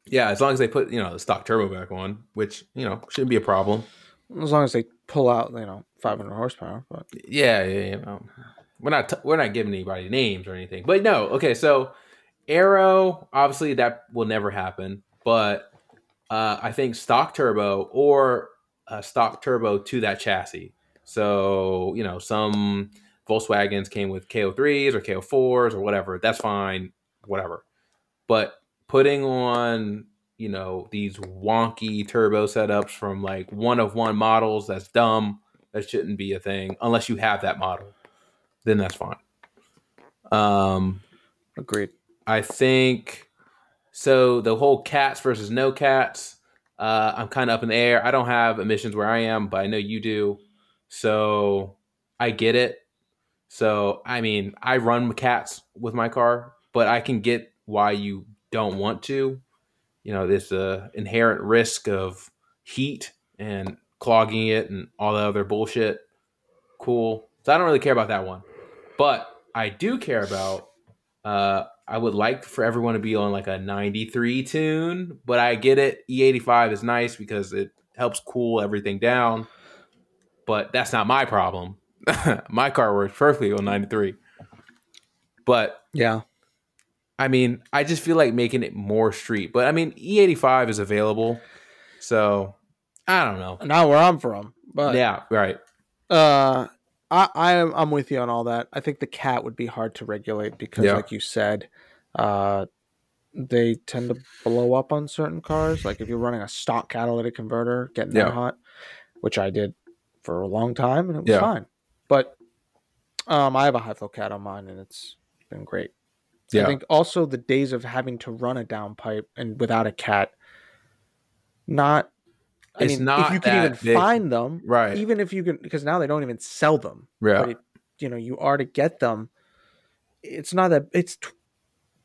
[0.06, 2.84] Yeah, as long as they put you know the stock turbo back on, which you
[2.84, 3.82] know shouldn't be a problem.
[4.40, 6.84] As long as they pull out, you know, 500 horsepower.
[6.90, 7.96] But Yeah, yeah, yeah.
[7.96, 8.26] no.
[8.78, 11.28] We're not t- we're not giving anybody names or anything, but no.
[11.30, 11.90] Okay, so
[12.48, 15.70] Aero, obviously that will never happen, but
[16.30, 18.48] uh, I think stock turbo or
[18.88, 20.72] uh, stock turbo to that chassis.
[21.04, 22.90] So you know, some
[23.28, 26.18] Volkswagens came with K03s or K04s or whatever.
[26.22, 26.92] That's fine,
[27.26, 27.64] whatever.
[28.26, 28.54] But
[28.88, 30.06] putting on
[30.38, 35.40] you know these wonky turbo setups from like one of one models, that's dumb.
[35.72, 37.92] That shouldn't be a thing unless you have that model.
[38.64, 39.16] Then that's fine.
[40.32, 41.02] Um,
[41.56, 41.90] agreed.
[42.28, 43.30] I think
[43.90, 44.42] so.
[44.42, 46.36] The whole cats versus no cats.
[46.78, 48.04] Uh, I'm kind of up in the air.
[48.04, 50.38] I don't have emissions where I am, but I know you do.
[50.88, 51.78] So
[52.20, 52.80] I get it.
[53.48, 58.26] So I mean, I run cats with my car, but I can get why you
[58.52, 59.40] don't want to.
[60.04, 62.30] You know, there's a inherent risk of
[62.62, 66.00] heat and clogging it and all the other bullshit.
[66.78, 67.26] Cool.
[67.42, 68.42] So I don't really care about that one,
[68.98, 70.68] but I do care about.
[71.24, 75.54] Uh, I would like for everyone to be on like a 93 tune, but I
[75.54, 76.06] get it.
[76.08, 79.46] E85 is nice because it helps cool everything down,
[80.46, 81.76] but that's not my problem.
[82.50, 84.14] my car works perfectly on 93.
[85.46, 86.22] But Yeah.
[87.18, 89.52] I mean, I just feel like making it more street.
[89.52, 91.40] But I mean, E85 is available.
[92.00, 92.54] So
[93.08, 93.58] I don't know.
[93.64, 95.58] Not where I'm from, but yeah, right.
[96.10, 96.68] Uh,
[97.10, 98.68] I I'm I'm with you on all that.
[98.72, 100.94] I think the cat would be hard to regulate because, Yeah.
[100.94, 101.68] like you said,
[102.14, 102.66] uh,
[103.34, 105.84] they tend to blow up on certain cars.
[105.84, 108.24] Like if you're running a stock catalytic converter, getting Yeah.
[108.24, 108.58] that hot,
[109.20, 109.74] which I did
[110.22, 111.40] for a long time, and it was Yeah.
[111.40, 111.66] fine.
[112.08, 112.36] But
[113.26, 115.16] um, I have a high flow cat on mine, and it's
[115.50, 115.92] been great.
[116.52, 116.62] Yeah.
[116.62, 120.32] I think also the days of having to run a downpipe and without a cat,
[121.66, 122.10] not.
[122.80, 123.96] I It's mean, not if you can even big.
[123.96, 124.96] find them, Right.
[124.96, 127.08] even if you can, because now they don't even sell them.
[127.20, 127.46] Yeah.
[127.48, 127.58] It,
[127.98, 129.30] you know, you are to get them.
[130.22, 131.32] It's not that it's tw-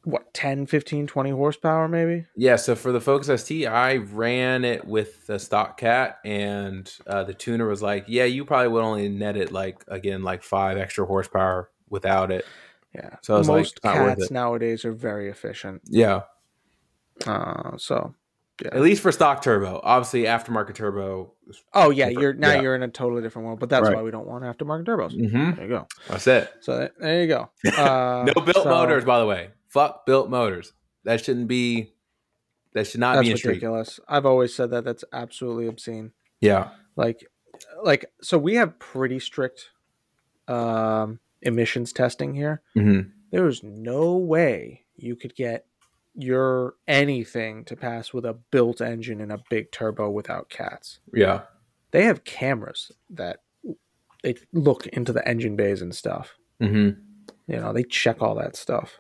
[0.05, 2.25] what 10, 15, 20 horsepower maybe.
[2.35, 7.23] Yeah, so for the Focus ST, I ran it with the stock cat, and uh,
[7.23, 10.77] the tuner was like, "Yeah, you probably would only net it like again like five
[10.77, 12.43] extra horsepower without it."
[12.93, 13.15] Yeah.
[13.21, 15.81] So like, most not cats nowadays are very efficient.
[15.85, 16.23] Yeah,
[17.25, 18.13] Uh, so
[18.63, 19.79] at least for stock turbo.
[19.83, 21.33] Obviously, aftermarket turbo.
[21.73, 22.61] oh yeah, Different- you're now yeah.
[22.61, 23.59] you're in a totally different world.
[23.59, 23.95] But that's Right.
[23.95, 25.11] why we don't want aftermarket turbos.
[25.15, 25.51] Mm-hmm.
[25.55, 25.87] There you go.
[26.07, 26.51] That's it.
[26.61, 27.49] So that, there you go.
[27.77, 29.49] Uh, no built so motors, by the way.
[29.69, 30.73] Fuck built motors.
[31.03, 31.93] That shouldn't be.
[32.73, 33.49] That should not That's be in street.
[33.51, 33.99] ridiculous.
[34.07, 34.83] I've always said that.
[34.83, 36.11] That's absolutely obscene.
[36.41, 36.69] Yeah.
[36.95, 37.25] like
[37.83, 39.69] like so we have pretty strict
[40.47, 43.09] um emissions testing here Mm-hmm.
[43.31, 45.65] there's no way you could get
[46.15, 51.41] your anything to pass with a built engine and a big turbo without cats Yeah.
[51.91, 53.39] they have cameras that
[54.23, 56.99] they look into the engine bays and stuff Mm-hmm.
[57.51, 58.99] you know they check all that stuff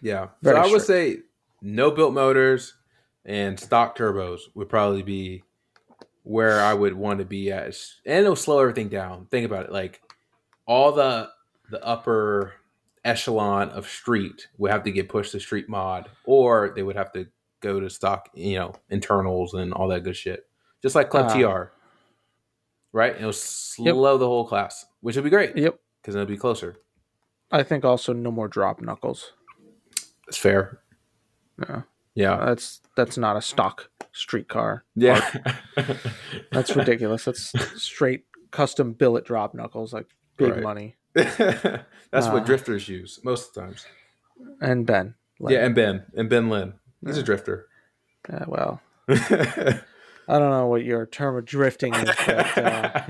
[0.00, 0.28] Yeah.
[0.42, 1.18] Very so I would say
[1.62, 2.74] no built motors
[3.24, 5.42] and stock turbos would probably be
[6.22, 7.66] where I would want to be at.
[8.04, 9.26] And it'll slow everything down.
[9.30, 9.72] Think about it.
[9.72, 10.00] Like
[10.66, 11.28] all the
[11.70, 12.52] the upper
[13.06, 17.12] echelon of street would have to get pushed to street mod, or they would have
[17.12, 17.26] to
[17.60, 20.46] go to stock, you know, internals and all that good shit.
[20.82, 21.34] Just like Club Ah.
[21.34, 21.72] TR.
[22.92, 23.16] Right?
[23.16, 26.76] It'll slow the whole class, which would be great yep because it'll be closer.
[27.50, 29.32] i think also no more drop knuckles
[30.28, 30.80] It's fair.
[31.68, 31.82] yeah
[32.14, 32.36] Yeah.
[32.44, 35.20] that's that's not a stock street car Yeah.
[36.52, 37.24] That's ridiculous.
[37.26, 37.52] That's
[37.82, 40.06] straight custom billet drop knuckles, like
[40.38, 40.62] big Right.
[40.62, 40.96] money.
[42.10, 43.86] That's Uh, what drifters use most of the times.
[44.60, 45.14] And Ben.
[45.40, 46.74] Yeah, and Ben and Ben Lynn.
[47.04, 47.66] He's a drifter.
[48.32, 49.78] uh, well, I
[50.28, 53.02] don't know what your term of drifting is, but uh,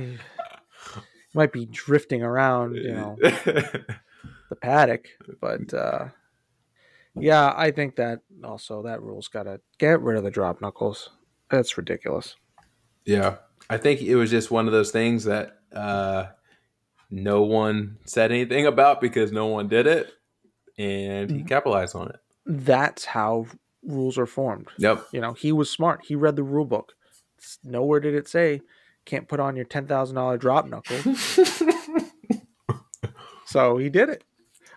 [1.34, 5.06] might be drifting around, you know, the paddock.
[5.40, 6.08] But uh,
[7.14, 11.10] yeah, I think that also that rule's got to get rid of the drop knuckles.
[11.50, 12.36] That's ridiculous.
[13.04, 13.36] yeah,
[13.70, 16.26] I think it was just one of those things that uh,
[17.10, 20.12] no one said anything about because no one did it,
[20.78, 22.16] and he capitalized on it.
[22.44, 23.46] That's how
[23.82, 24.68] rules are formed.
[24.78, 25.06] Yep.
[25.12, 26.04] You know, he was smart.
[26.06, 26.92] He read the rule book.
[27.64, 28.60] Nowhere did it say
[29.06, 31.14] can't put on your ten thousand dollar drop knuckle.
[33.46, 34.24] so he did it.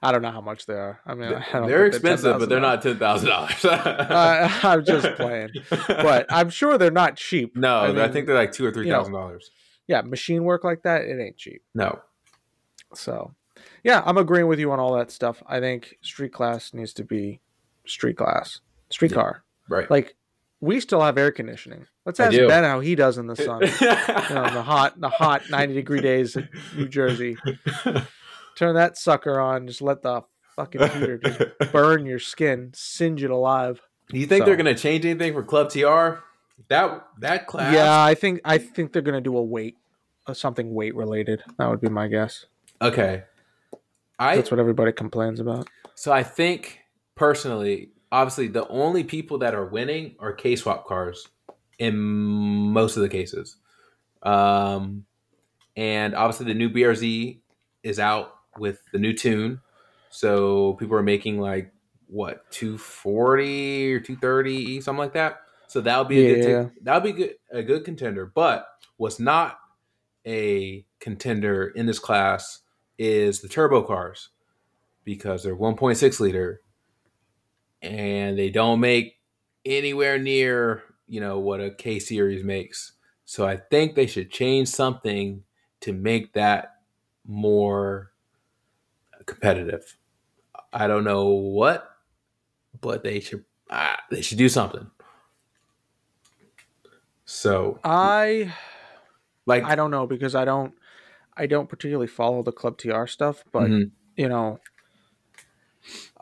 [0.02, 1.02] I don't know how much they are.
[1.06, 3.66] I mean, I don't they're expensive, but they're not ten thousand dollars.
[3.66, 7.58] Uh, I'm just playing, but I'm sure they're not cheap.
[7.58, 9.52] no, I, mean, think they're like two or three thousand dollars.
[9.88, 11.64] yeah, machine work like that, it ain't cheap.
[11.76, 12.00] No,
[12.94, 13.34] So,
[13.84, 15.42] yeah, I'm agreeing with you on all that stuff.
[15.48, 17.40] I think street class needs to be
[17.86, 19.16] street class, street Yeah.
[19.16, 19.44] car.
[19.68, 19.90] right.
[19.90, 20.16] Like,
[20.62, 21.86] we still have air conditioning.
[22.06, 22.36] Let's ask.
[22.36, 23.62] Ben how he does in the sun.
[24.30, 27.38] you know, in the hot, the hot 90 degree days in New Jersey.
[28.56, 29.68] Turn that sucker on.
[29.68, 30.24] Just let the
[30.58, 33.80] fucking heater just burn your skin, singe it alive.
[34.10, 36.24] Do you think So- they're gonna change anything for Club TR?
[36.68, 37.74] That that class.
[37.74, 39.78] Yeah, I think I think they're gonna do a weight,
[40.28, 41.42] uh, something weight related.
[41.58, 42.48] That would be my guess.
[42.82, 43.24] Okay.
[44.18, 45.68] I That's what everybody complains about.
[45.96, 46.80] so I think
[47.16, 51.28] personally, obviously, the only people that are winning are K swap cars
[51.78, 53.58] in most of the cases.
[54.24, 55.06] Um,
[55.78, 57.40] and obviously, the new BRZ
[57.84, 59.62] is out with the new tune,
[60.10, 61.72] so people are making like
[62.08, 65.42] what two forty or two thirty, something like that.
[65.68, 66.44] So that would be a Yeah.
[66.64, 68.26] good that would be good a good contender.
[68.26, 68.68] But
[68.98, 69.60] what's not
[70.28, 72.60] a contender in this class
[73.00, 74.30] is the turbo cars
[75.04, 76.62] because they're 1.6 liter
[77.82, 79.16] and they don't make
[79.66, 82.94] anywhere near you know what a K series makes.
[83.26, 85.44] So I think they should change something
[85.82, 86.76] to make that
[87.26, 88.12] more
[89.26, 89.98] competitive.
[90.72, 91.90] I don't know what,
[92.80, 94.90] but they should ah, they should do something.
[97.26, 98.54] So I
[99.46, 100.74] like I don't know because I don't
[101.40, 104.60] I don't particularly follow the Club TR stuff, but mhm, you know,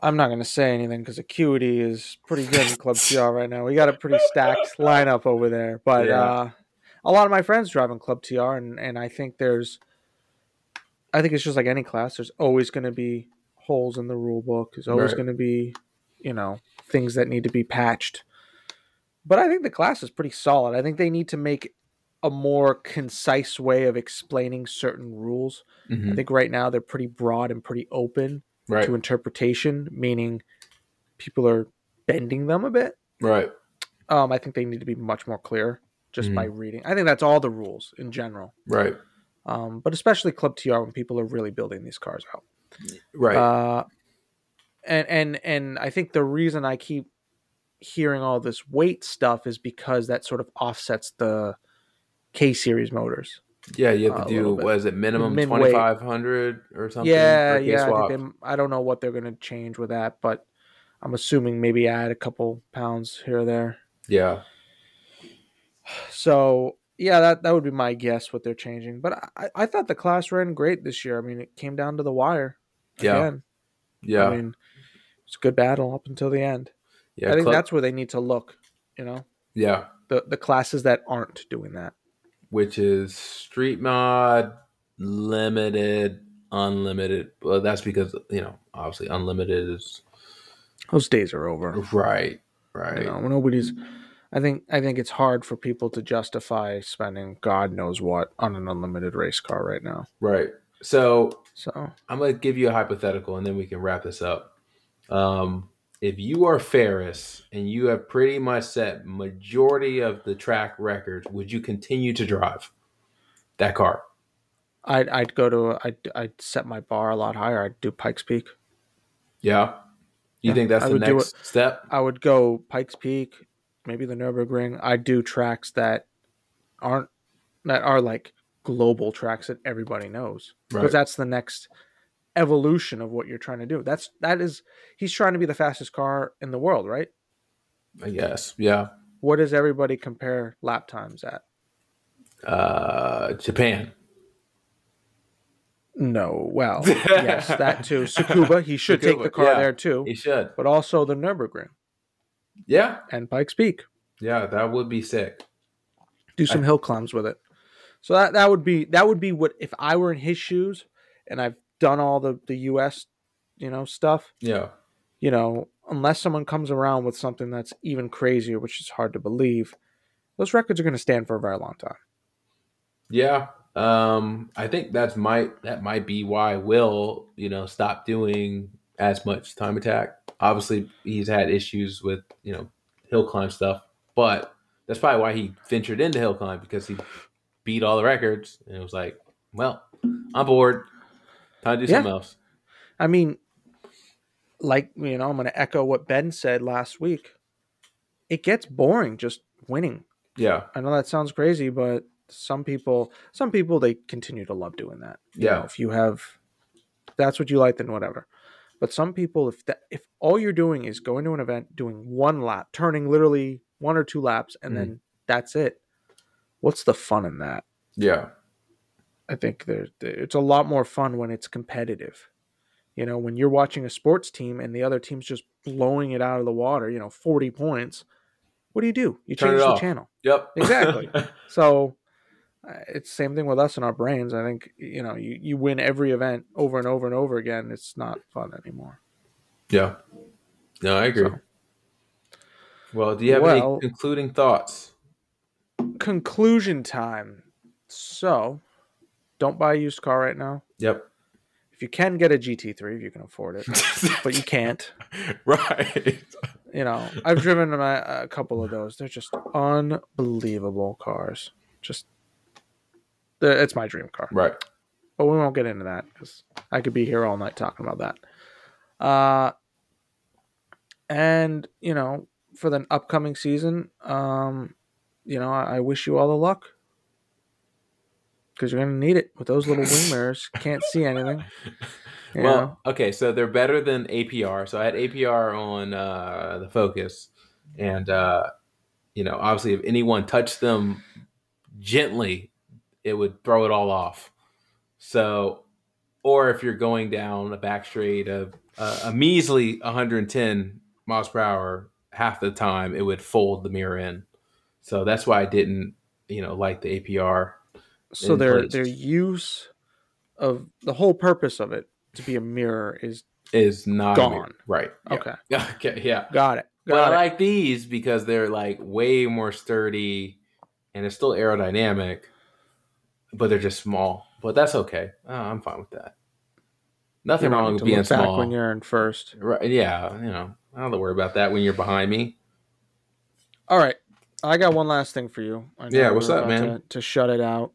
[0.00, 3.50] I'm not going to say anything because Acuity is pretty good in Club TR right
[3.50, 3.64] now.
[3.64, 6.22] We got a pretty stacked lineup over there, but Yeah.
[6.22, 6.50] uh,
[7.04, 9.78] a lot of my friends drive in Club TR, and and I think there's,
[11.12, 12.16] I think it's just like any class.
[12.16, 14.72] There's always going to be holes in the rule book.
[14.74, 15.16] There's always Right.
[15.16, 15.74] going to be,
[16.18, 16.58] you know,
[16.90, 18.24] things that need to be patched.
[19.26, 20.76] But I think the class is pretty solid.
[20.76, 21.74] I think they need to make
[22.22, 25.64] a more concise way of explaining certain rules.
[25.90, 30.42] I mhm, think right now they're pretty broad and pretty open right, to interpretation, meaning
[31.18, 31.68] people are
[32.06, 32.94] bending them a bit.
[33.20, 33.50] right,
[34.08, 35.80] Um, I think they need to be much more clear
[36.12, 36.82] just by reading.
[36.84, 38.96] I think that's all the rules in general, right,
[39.46, 42.42] um, but especially Club TR when people are really building these cars out.
[43.14, 43.36] right.
[43.36, 43.84] Uh,
[44.84, 47.06] and and and I think the reason I keep
[47.80, 51.56] hearing all this weight stuff is because that sort of offsets the
[52.38, 53.40] K series motors.
[53.76, 57.12] yeah, you have to do what is it minimum twenty five hundred or something?
[57.12, 57.92] yeah, for a K yeah.
[57.92, 60.46] I, they, I don't know what they're going to change with that, but
[61.02, 63.78] I'm assuming maybe add a couple pounds here or there.
[64.08, 64.42] yeah,
[66.10, 69.00] So yeah, that that would be my guess what they're changing.
[69.00, 71.18] But I, I thought the class ran great this year.
[71.18, 72.56] I mean, it came down to the wire.
[73.00, 73.16] Yeah.
[73.16, 73.42] Again.
[74.02, 74.54] yeah, I mean,
[75.26, 76.70] it's a good battle up until the end.
[77.16, 77.30] yeah.
[77.30, 78.56] I think Club- that's where they need to look.
[78.96, 79.24] You know,
[79.54, 81.94] yeah, the the classes that aren't doing that.
[82.50, 84.52] Which is street mod,
[84.98, 86.20] limited,
[86.52, 87.30] unlimited.
[87.42, 90.02] Well, that's because you know obviously unlimited is
[90.90, 91.72] Those days are over.
[91.92, 92.40] right,
[92.72, 92.98] right.
[92.98, 93.72] You know, nobody's.
[94.32, 98.56] I think I think it's hard for people to justify spending God knows what on
[98.56, 100.06] an unlimited race car right now.
[100.20, 100.50] Right.
[100.82, 104.20] So So I'm going to give you a hypothetical and then we can wrap this
[104.20, 104.58] up.
[105.08, 105.70] Um,
[106.00, 111.26] if you are Ferris and you have pretty much set majority of the track records,
[111.30, 112.70] would you continue to drive
[113.56, 114.02] that car?
[114.84, 117.64] I'd I'd go to I'd I'd set my bar a lot higher.
[117.64, 118.46] I'd do Pikes Peak.
[119.40, 119.74] Yeah.
[120.40, 121.84] You Yeah, think that's I the next step?
[121.90, 123.34] I would go Pikes Peak,
[123.86, 124.78] maybe the Nurburgring.
[124.82, 126.06] I'd do tracks that
[126.80, 127.08] aren't
[127.64, 128.32] that are like
[128.62, 130.92] global tracks that everybody knows because Right.
[130.92, 131.68] that's the next
[132.38, 133.82] evolution of what you're trying to do.
[133.82, 134.62] That's that is
[134.96, 137.08] he's trying to be the fastest car in the world, right?
[138.02, 138.54] I guess.
[138.56, 138.88] Yeah.
[139.20, 141.42] What does everybody compare lap times at?
[142.46, 143.92] Uh, Japan.
[145.96, 148.04] No, well, yes, that too.
[148.04, 149.54] Tsukuba, he should take the car yeah.
[149.58, 150.50] there too, He should.
[150.56, 151.70] but also the Nurburgring
[152.68, 152.98] Yeah.
[153.10, 153.82] and Pikes Peak.
[154.20, 154.46] Yeah.
[154.46, 155.42] That would be sick.
[156.36, 157.36] do some hill climbs with it.
[158.00, 160.84] So that that would be that would be what if I were in his shoes
[161.28, 163.06] and I've done all the the US,
[163.56, 164.68] you know, stuff, Yeah.
[165.20, 169.18] you know, unless someone comes around with something that's even crazier, which is hard to
[169.18, 169.74] believe,
[170.36, 171.96] those records are going to stand for a very long time.
[173.10, 173.48] Yeah.
[173.74, 179.24] Um, I think that's might that might be why Will, you know, stop doing as
[179.24, 180.16] much time attack.
[180.40, 182.68] Obviously, he's had issues with, you know,
[183.10, 183.82] hill climb stuff,
[184.14, 184.54] but
[184.86, 186.96] that's probably why he ventured into hill climb because he
[187.64, 189.18] beat all the records and it was like,
[189.52, 189.82] well,
[190.34, 190.84] I'm bored.
[191.76, 191.96] Do Yeah.
[191.96, 192.36] something else.
[192.98, 193.38] I mean,
[194.60, 197.32] like you know, I'm going to echo what Ben said last week.
[198.28, 200.04] It gets boring just winning.
[200.36, 200.64] Yeah.
[200.74, 205.00] I know that sounds crazy, but some people, some people, they continue to love doing
[205.00, 205.18] that.
[205.34, 205.54] You Yeah.
[205.60, 206.22] know, if you have,
[207.08, 208.26] if that's what you like, then whatever.
[208.80, 212.06] But some people, if that, if all you're doing is going to an event, doing
[212.06, 214.78] one lap, turning literally one or two laps, and Mm-hmm.
[214.90, 215.80] then that's it.
[216.60, 217.64] What's the fun in that?
[217.96, 218.30] Yeah.
[219.28, 219.64] I think
[220.00, 222.28] it's a lot more fun when it's competitive.
[222.96, 226.20] You know, when you're watching a sports team and the other team's just blowing it
[226.22, 228.04] out of the water, you know, 40 points.
[228.72, 229.18] What do you do?
[229.26, 230.10] You Turn change the channel.
[230.24, 230.50] Yep.
[230.56, 231.10] Exactly.
[231.48, 231.96] So
[232.68, 234.34] uh, it's same thing with us in our brains.
[234.34, 237.70] I think, you know, you, you win every event over and over and over again.
[237.72, 239.00] It's not fun anymore.
[239.70, 239.94] yeah.
[240.82, 241.24] No, I agree.
[241.24, 241.38] So-
[242.94, 244.92] well, do you have Well- any concluding thoughts?
[245.98, 247.42] Conclusion time.
[247.88, 248.60] So
[249.38, 250.62] don't buy a used car right now.
[250.78, 251.04] Yep.
[251.72, 253.66] If you can get a GT3, if you can afford it,
[254.24, 254.92] but you can't.
[255.44, 256.18] right.
[256.74, 258.96] you know, I've driven a, a couple of those.
[258.96, 261.52] They're just unbelievable cars.
[261.80, 262.06] Just,
[263.38, 264.28] the- it's my dream car.
[264.32, 264.54] Right.
[265.16, 267.98] But we won't get into that because I could be here all night talking about
[267.98, 269.04] that.
[269.04, 269.52] Uh,
[271.08, 272.26] and you know,
[272.56, 274.74] for the upcoming season, um,
[275.24, 276.66] you know, I, I wish you all the luck
[278.58, 280.50] because you're gonna need it with those little wing mirrors.
[280.56, 281.44] Can't see anything.
[282.34, 282.42] you know?
[282.42, 284.68] Well, okay, so they're better than APR.
[284.68, 287.28] So I had APR on uh, the Focus,
[287.78, 288.48] and uh,
[289.14, 291.02] you know, obviously, if anyone touched them
[291.78, 292.50] gently,
[293.04, 294.30] it would throw it all off.
[294.98, 295.64] So,
[296.22, 301.38] or if you're going down a back straight of uh, a measly 110 miles per
[301.40, 304.24] hour, half the time it would fold the mirror in.
[304.82, 305.94] So that's why I didn't,
[306.28, 307.52] you know, like the APR.
[308.12, 308.72] So their place.
[308.72, 309.68] their use
[310.38, 314.54] of the whole purpose of it to be a mirror is Is not Gone.
[314.66, 314.90] right?
[315.10, 315.16] Yeah.
[315.16, 315.34] okay.
[315.74, 316.02] Okay.
[316.04, 316.26] Yeah.
[316.32, 316.66] Got it.
[316.86, 320.40] But Got I like these because they're like way more sturdy
[320.94, 322.22] and it's still aerodynamic,
[323.32, 324.26] but they're just small.
[324.42, 325.10] But that's okay.
[325.26, 326.14] Oh, I'm fine with that.
[327.24, 328.38] Nothing wrong with being small.
[328.38, 329.34] when you're in first.
[329.38, 332.38] right, yeah, you know, I don't have to worry about that when you're behind me.
[333.68, 333.96] All right,
[334.42, 335.68] I got one last thing for you.
[335.78, 336.62] I Yeah, what's up, man?
[336.62, 337.72] To, to shut it out,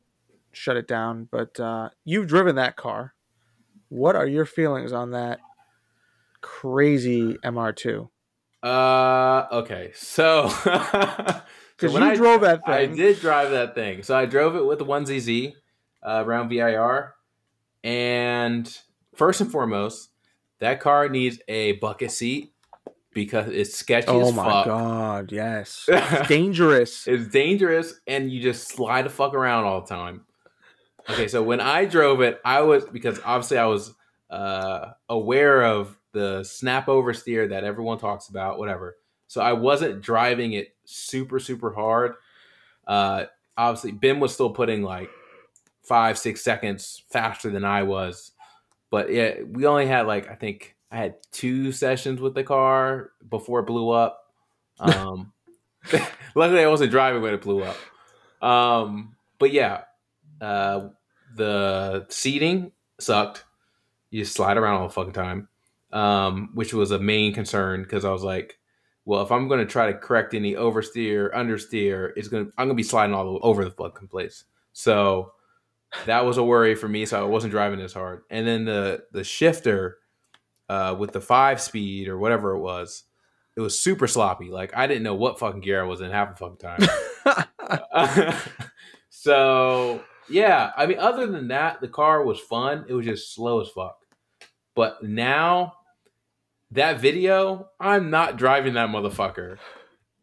[0.53, 1.27] shut it down.
[1.31, 3.13] But uh, you've driven that car.
[3.89, 5.39] What are your feelings on that
[6.41, 8.09] crazy MR2?
[8.61, 14.03] Uh, okay, so Because when you I- drove that thing, I did drive that thing.
[14.03, 15.53] So I drove it with the 1ZZ
[16.01, 17.13] uh, around VIR.
[17.83, 18.77] And
[19.15, 20.09] first and foremost,
[20.59, 22.53] that car needs a bucket seat
[23.13, 24.65] because it's sketchy Oh as my fuck.
[24.65, 25.31] god!
[25.33, 27.05] Yes, it's dangerous.
[27.07, 30.21] It's dangerous and you just slide the fuck around all the time.
[31.09, 33.93] Okay, so when I drove it, I was because obviously I was
[34.29, 38.97] uh, aware of the snap oversteer that everyone talks about, whatever.
[39.27, 42.13] So I wasn't driving it super super hard.
[42.87, 43.25] Uh,
[43.57, 45.09] obviously, Ben was still putting like
[45.81, 48.31] five six seconds faster than I was,
[48.89, 53.11] but yeah, we only had like I think I had two sessions with the car
[53.29, 54.19] before it blew up.
[54.79, 55.31] Um,
[56.35, 57.77] luckily, I wasn't driving when it blew up.
[58.43, 59.81] Um, but yeah,
[60.41, 60.89] uh,
[61.35, 63.43] the seating sucked.
[64.11, 65.47] You slide around all the fucking time,
[65.91, 68.59] um, which was a main concern because I was like,
[69.05, 72.67] well, if I'm going to try to correct any oversteer, understeer, it's going to I'm
[72.67, 74.43] going to be sliding all over the fucking place.
[74.73, 75.33] So
[76.05, 77.05] that was a worry for me.
[77.05, 78.21] So I wasn't driving as hard.
[78.29, 79.97] And then the the shifter
[80.69, 83.03] uh, with the five speed or whatever it was,
[83.55, 84.49] it was super sloppy.
[84.49, 88.37] Like I didn't know what fucking gear I was in half the fucking time.
[89.09, 92.85] so yeah, I mean, other than that, the car was fun.
[92.87, 93.97] It was just slow as fuck.
[94.75, 95.73] But now,
[96.71, 99.57] that video, I'm not driving that motherfucker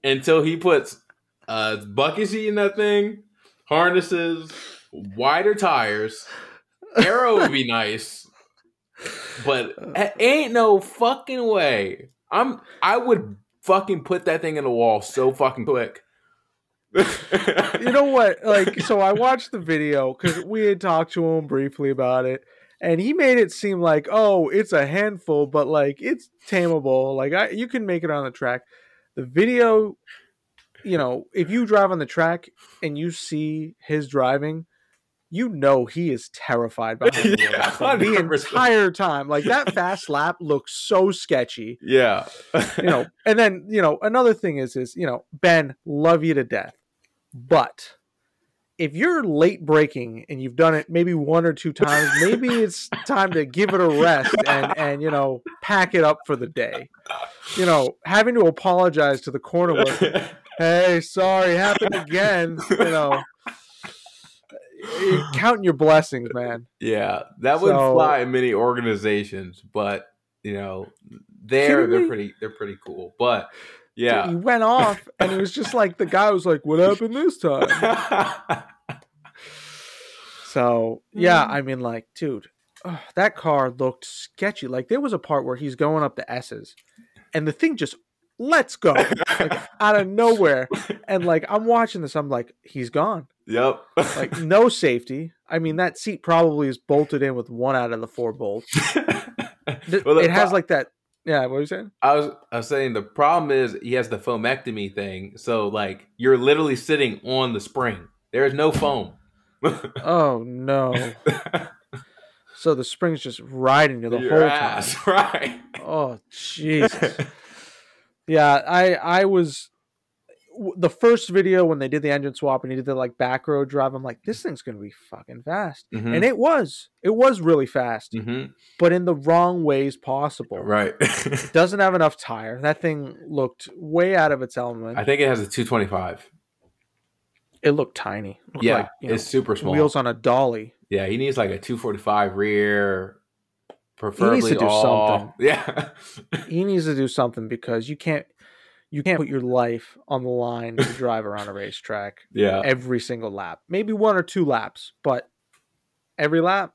[0.03, 1.01] until he puts
[1.47, 3.25] a bucket seat in that thing,
[3.67, 4.51] harnesses,
[4.93, 6.27] wider tires.
[6.97, 8.29] Aero would be nice,
[9.45, 9.77] but
[10.19, 12.09] ain't no fucking way.
[12.33, 12.61] I'm.
[12.83, 16.03] I would fucking put that thing in the wall so fucking quick.
[17.81, 18.39] you know what?
[18.45, 22.43] Like, so I watched the video because we had talked to him briefly about it,
[22.81, 27.17] and he made it seem like, oh, it's a handful, but like it's tameable.
[27.17, 28.63] Like, I you can make it on the track.
[29.17, 29.97] The video,
[30.85, 32.49] you know, if you drive on the track
[32.83, 34.67] and you see his driving,
[35.31, 37.39] you know he is terrified behind the
[37.81, 39.29] Yeah, the entire time.
[39.29, 42.27] Like that fast lap looks so sketchy Yeah.
[42.77, 46.35] you know and then you know another thing is is you know ben love you
[46.35, 46.75] to death
[47.35, 47.91] but
[48.79, 52.89] if you're late braking and you've done it maybe one or two times, maybe it's
[53.07, 56.47] time to give it a rest and and you know pack it up for the
[56.47, 56.89] day.
[57.57, 60.31] You know, having to apologize to the corner worker.
[60.59, 62.59] Hey, sorry, happened again.
[62.71, 63.23] You know,
[65.01, 66.67] you're counting your blessings, man.
[66.81, 70.07] Yeah, that would So- fly in many organizations, but
[70.43, 70.87] you know,
[71.45, 73.15] there they're pretty they're pretty cool.
[73.19, 73.49] But
[74.29, 77.39] He went off, and it was just like the guy was like, "What happened this
[77.39, 77.69] time?"
[80.45, 82.49] So yeah, I mean, like, dude,
[83.15, 84.67] that car looked sketchy.
[84.67, 86.75] Like there was a part where he's going up the S's,
[87.33, 87.95] and the thing just
[88.39, 88.93] lets go
[89.39, 90.69] like out of nowhere.
[91.07, 93.29] And like I'm watching this, I'm like, he's gone.
[93.47, 93.81] yep.
[93.97, 95.33] Like no safety.
[95.49, 98.67] I mean, that seat probably is bolted in with one out of the four bolts.
[100.05, 100.89] Well, it has like that.
[101.25, 101.91] Yeah, what are you saying?
[102.03, 106.07] I was I was saying the problem is he has the foamectomy thing, so like
[106.17, 108.09] you're literally sitting on the spring.
[108.33, 109.15] There is no foam.
[110.03, 111.13] Oh no!
[112.57, 114.85] So the spring's just riding you the Your whole time.
[115.07, 115.61] right?
[115.83, 117.17] Oh Jesus!
[118.27, 119.71] Yeah, I I was
[120.77, 123.47] the first video when they did the engine swap and he did the like back
[123.49, 123.95] road drive.
[123.95, 126.15] I'm like, this thing's gonna be fucking fast, Mhm.
[126.17, 126.89] and it was.
[127.03, 128.53] It was really fast, Mhm.
[128.79, 130.59] but in the wrong ways possible.
[130.59, 130.95] Right.
[131.53, 132.61] Doesn't have enough tire.
[132.61, 134.99] That thing looked way out of its element.
[134.99, 136.29] I think it has a 225.
[137.63, 138.41] it looked tiny.
[138.55, 139.73] Looked Yeah, like, you know, it's super small.
[139.75, 140.75] wheels on a dolly.
[140.89, 143.19] Yeah, he needs like a 245 rear,
[143.99, 144.83] preferably he needs to do all.
[145.19, 145.35] something.
[145.47, 145.91] Yeah,
[146.49, 148.25] He needs to do something because you can't.
[148.91, 152.23] You can't put your life on the line to drive around a racetrack.
[152.33, 152.61] yeah.
[152.65, 153.61] every single lap.
[153.69, 155.29] Maybe one or two laps, but
[156.19, 156.75] every lap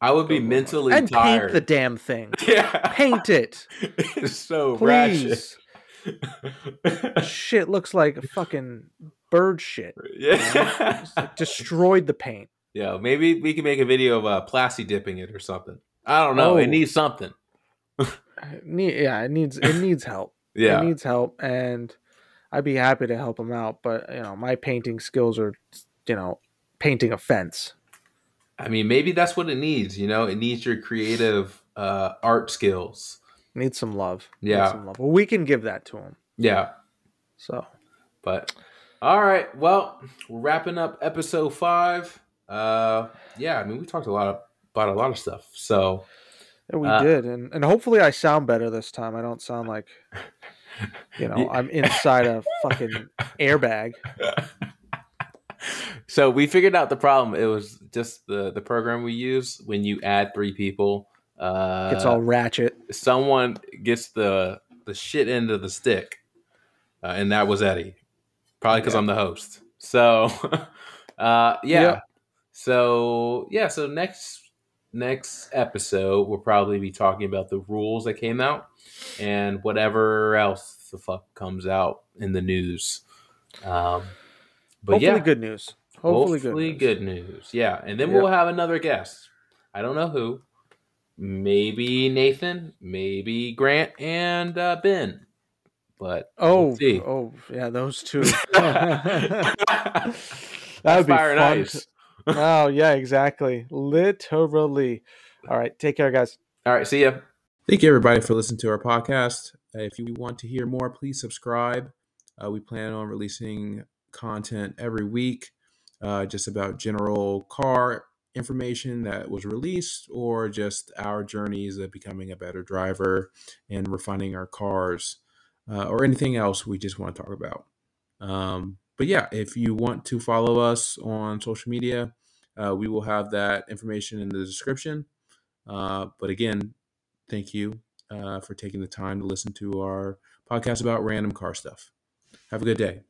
[0.00, 1.40] I would be mentally and tired.
[1.40, 2.32] paint the damn thing.
[2.46, 5.56] yeah, Paint it, it's so ratchet.
[6.02, 7.26] please.
[7.28, 8.84] shit looks like fucking
[9.30, 9.94] bird shit.
[10.16, 12.48] yeah, like destroyed the paint.
[12.74, 12.96] yeah.
[13.00, 15.78] Maybe we can make a video of uh, plasti dipping it or something.
[16.06, 16.54] I don't know.
[16.54, 16.56] Oh.
[16.56, 17.32] It needs something.
[18.64, 20.34] Need- yeah, it needs it needs help.
[20.60, 21.94] Yeah, It needs help, and
[22.52, 23.82] I'd be happy to help him out.
[23.82, 25.54] But you know, my painting skills are,
[26.06, 26.38] you know,
[26.78, 27.74] painting a fence.
[28.58, 29.98] I mean, maybe that's what it needs.
[29.98, 33.18] You know, it needs your creative uh, art skills.
[33.54, 34.28] Needs some love.
[34.42, 34.70] Needs Yeah.
[34.70, 34.98] some love.
[34.98, 36.16] Well, we can give that to him.
[36.36, 36.70] Yeah,
[37.36, 37.66] So
[38.22, 38.54] But
[39.02, 42.20] all right, well, we're wrapping up episode five.
[42.48, 43.08] Uh,
[43.38, 44.42] yeah, I mean, we talked a lot
[44.74, 45.48] about a lot of stuff.
[45.54, 46.04] So
[46.72, 49.16] Yeah, we Uh, did, and and hopefully I sound better this time.
[49.16, 49.86] I don't sound like,
[51.18, 53.08] you know, I'm inside a fucking
[53.38, 53.92] airbag.
[56.06, 57.40] so we figured out the problem.
[57.40, 61.08] It was just the the program we use when you add three people.
[61.38, 62.76] Uh, It's all ratchet.
[62.90, 66.18] someone gets the the shit end of the stick,
[67.02, 67.94] uh, and that was Eddie.
[68.60, 68.98] Probably because Yeah.
[69.00, 69.60] I'm the host.
[69.78, 70.24] So,
[71.18, 71.82] uh, yeah.
[71.82, 72.02] Yep.
[72.52, 73.68] So yeah.
[73.68, 74.49] So next
[74.92, 78.68] next episode, we'll probably be talking about the rules that came out
[79.18, 83.02] and whatever else the fuck comes out in the news.
[83.64, 84.02] Um,
[84.82, 85.74] but Hopefully, yeah, good news.
[86.00, 87.02] Hopefully, hopefully good.
[87.02, 87.26] news.
[87.26, 87.48] good news.
[87.52, 88.16] Yeah, and then Yep.
[88.22, 89.28] we'll have another guest.
[89.74, 90.40] I don't know who.
[91.18, 95.26] Maybe Nathan, maybe Grant and uh, Ben.
[95.98, 98.22] But Oh, we'll oh, yeah, those two.
[98.52, 100.14] that
[100.84, 101.38] would be fun.
[101.38, 101.86] ice.
[102.26, 103.66] To- oh, yeah, exactly.
[103.70, 105.02] Literally.
[105.48, 106.38] All right, take care, guys.
[106.66, 107.12] All right, see ya.
[107.68, 109.54] Thank you, everybody, for listening to our podcast.
[109.74, 111.90] Uh, if you want to hear more, please subscribe.
[112.42, 115.50] Uh, we plan on releasing content every week,
[116.02, 118.04] uh, just about general car
[118.34, 123.30] information that was released, or just our journeys of becoming a better driver
[123.68, 125.16] and refining our cars,
[125.70, 127.64] uh, or anything else we just want to talk about.
[128.20, 132.12] Um, but yeah, if you want to follow us on social media,
[132.58, 135.06] uh, we will have that information in the description.
[135.66, 136.74] Uh, but again,
[137.30, 140.18] thank you uh, for taking the time to listen to our
[140.50, 141.92] podcast about random car stuff.
[142.50, 143.00] Have a good day.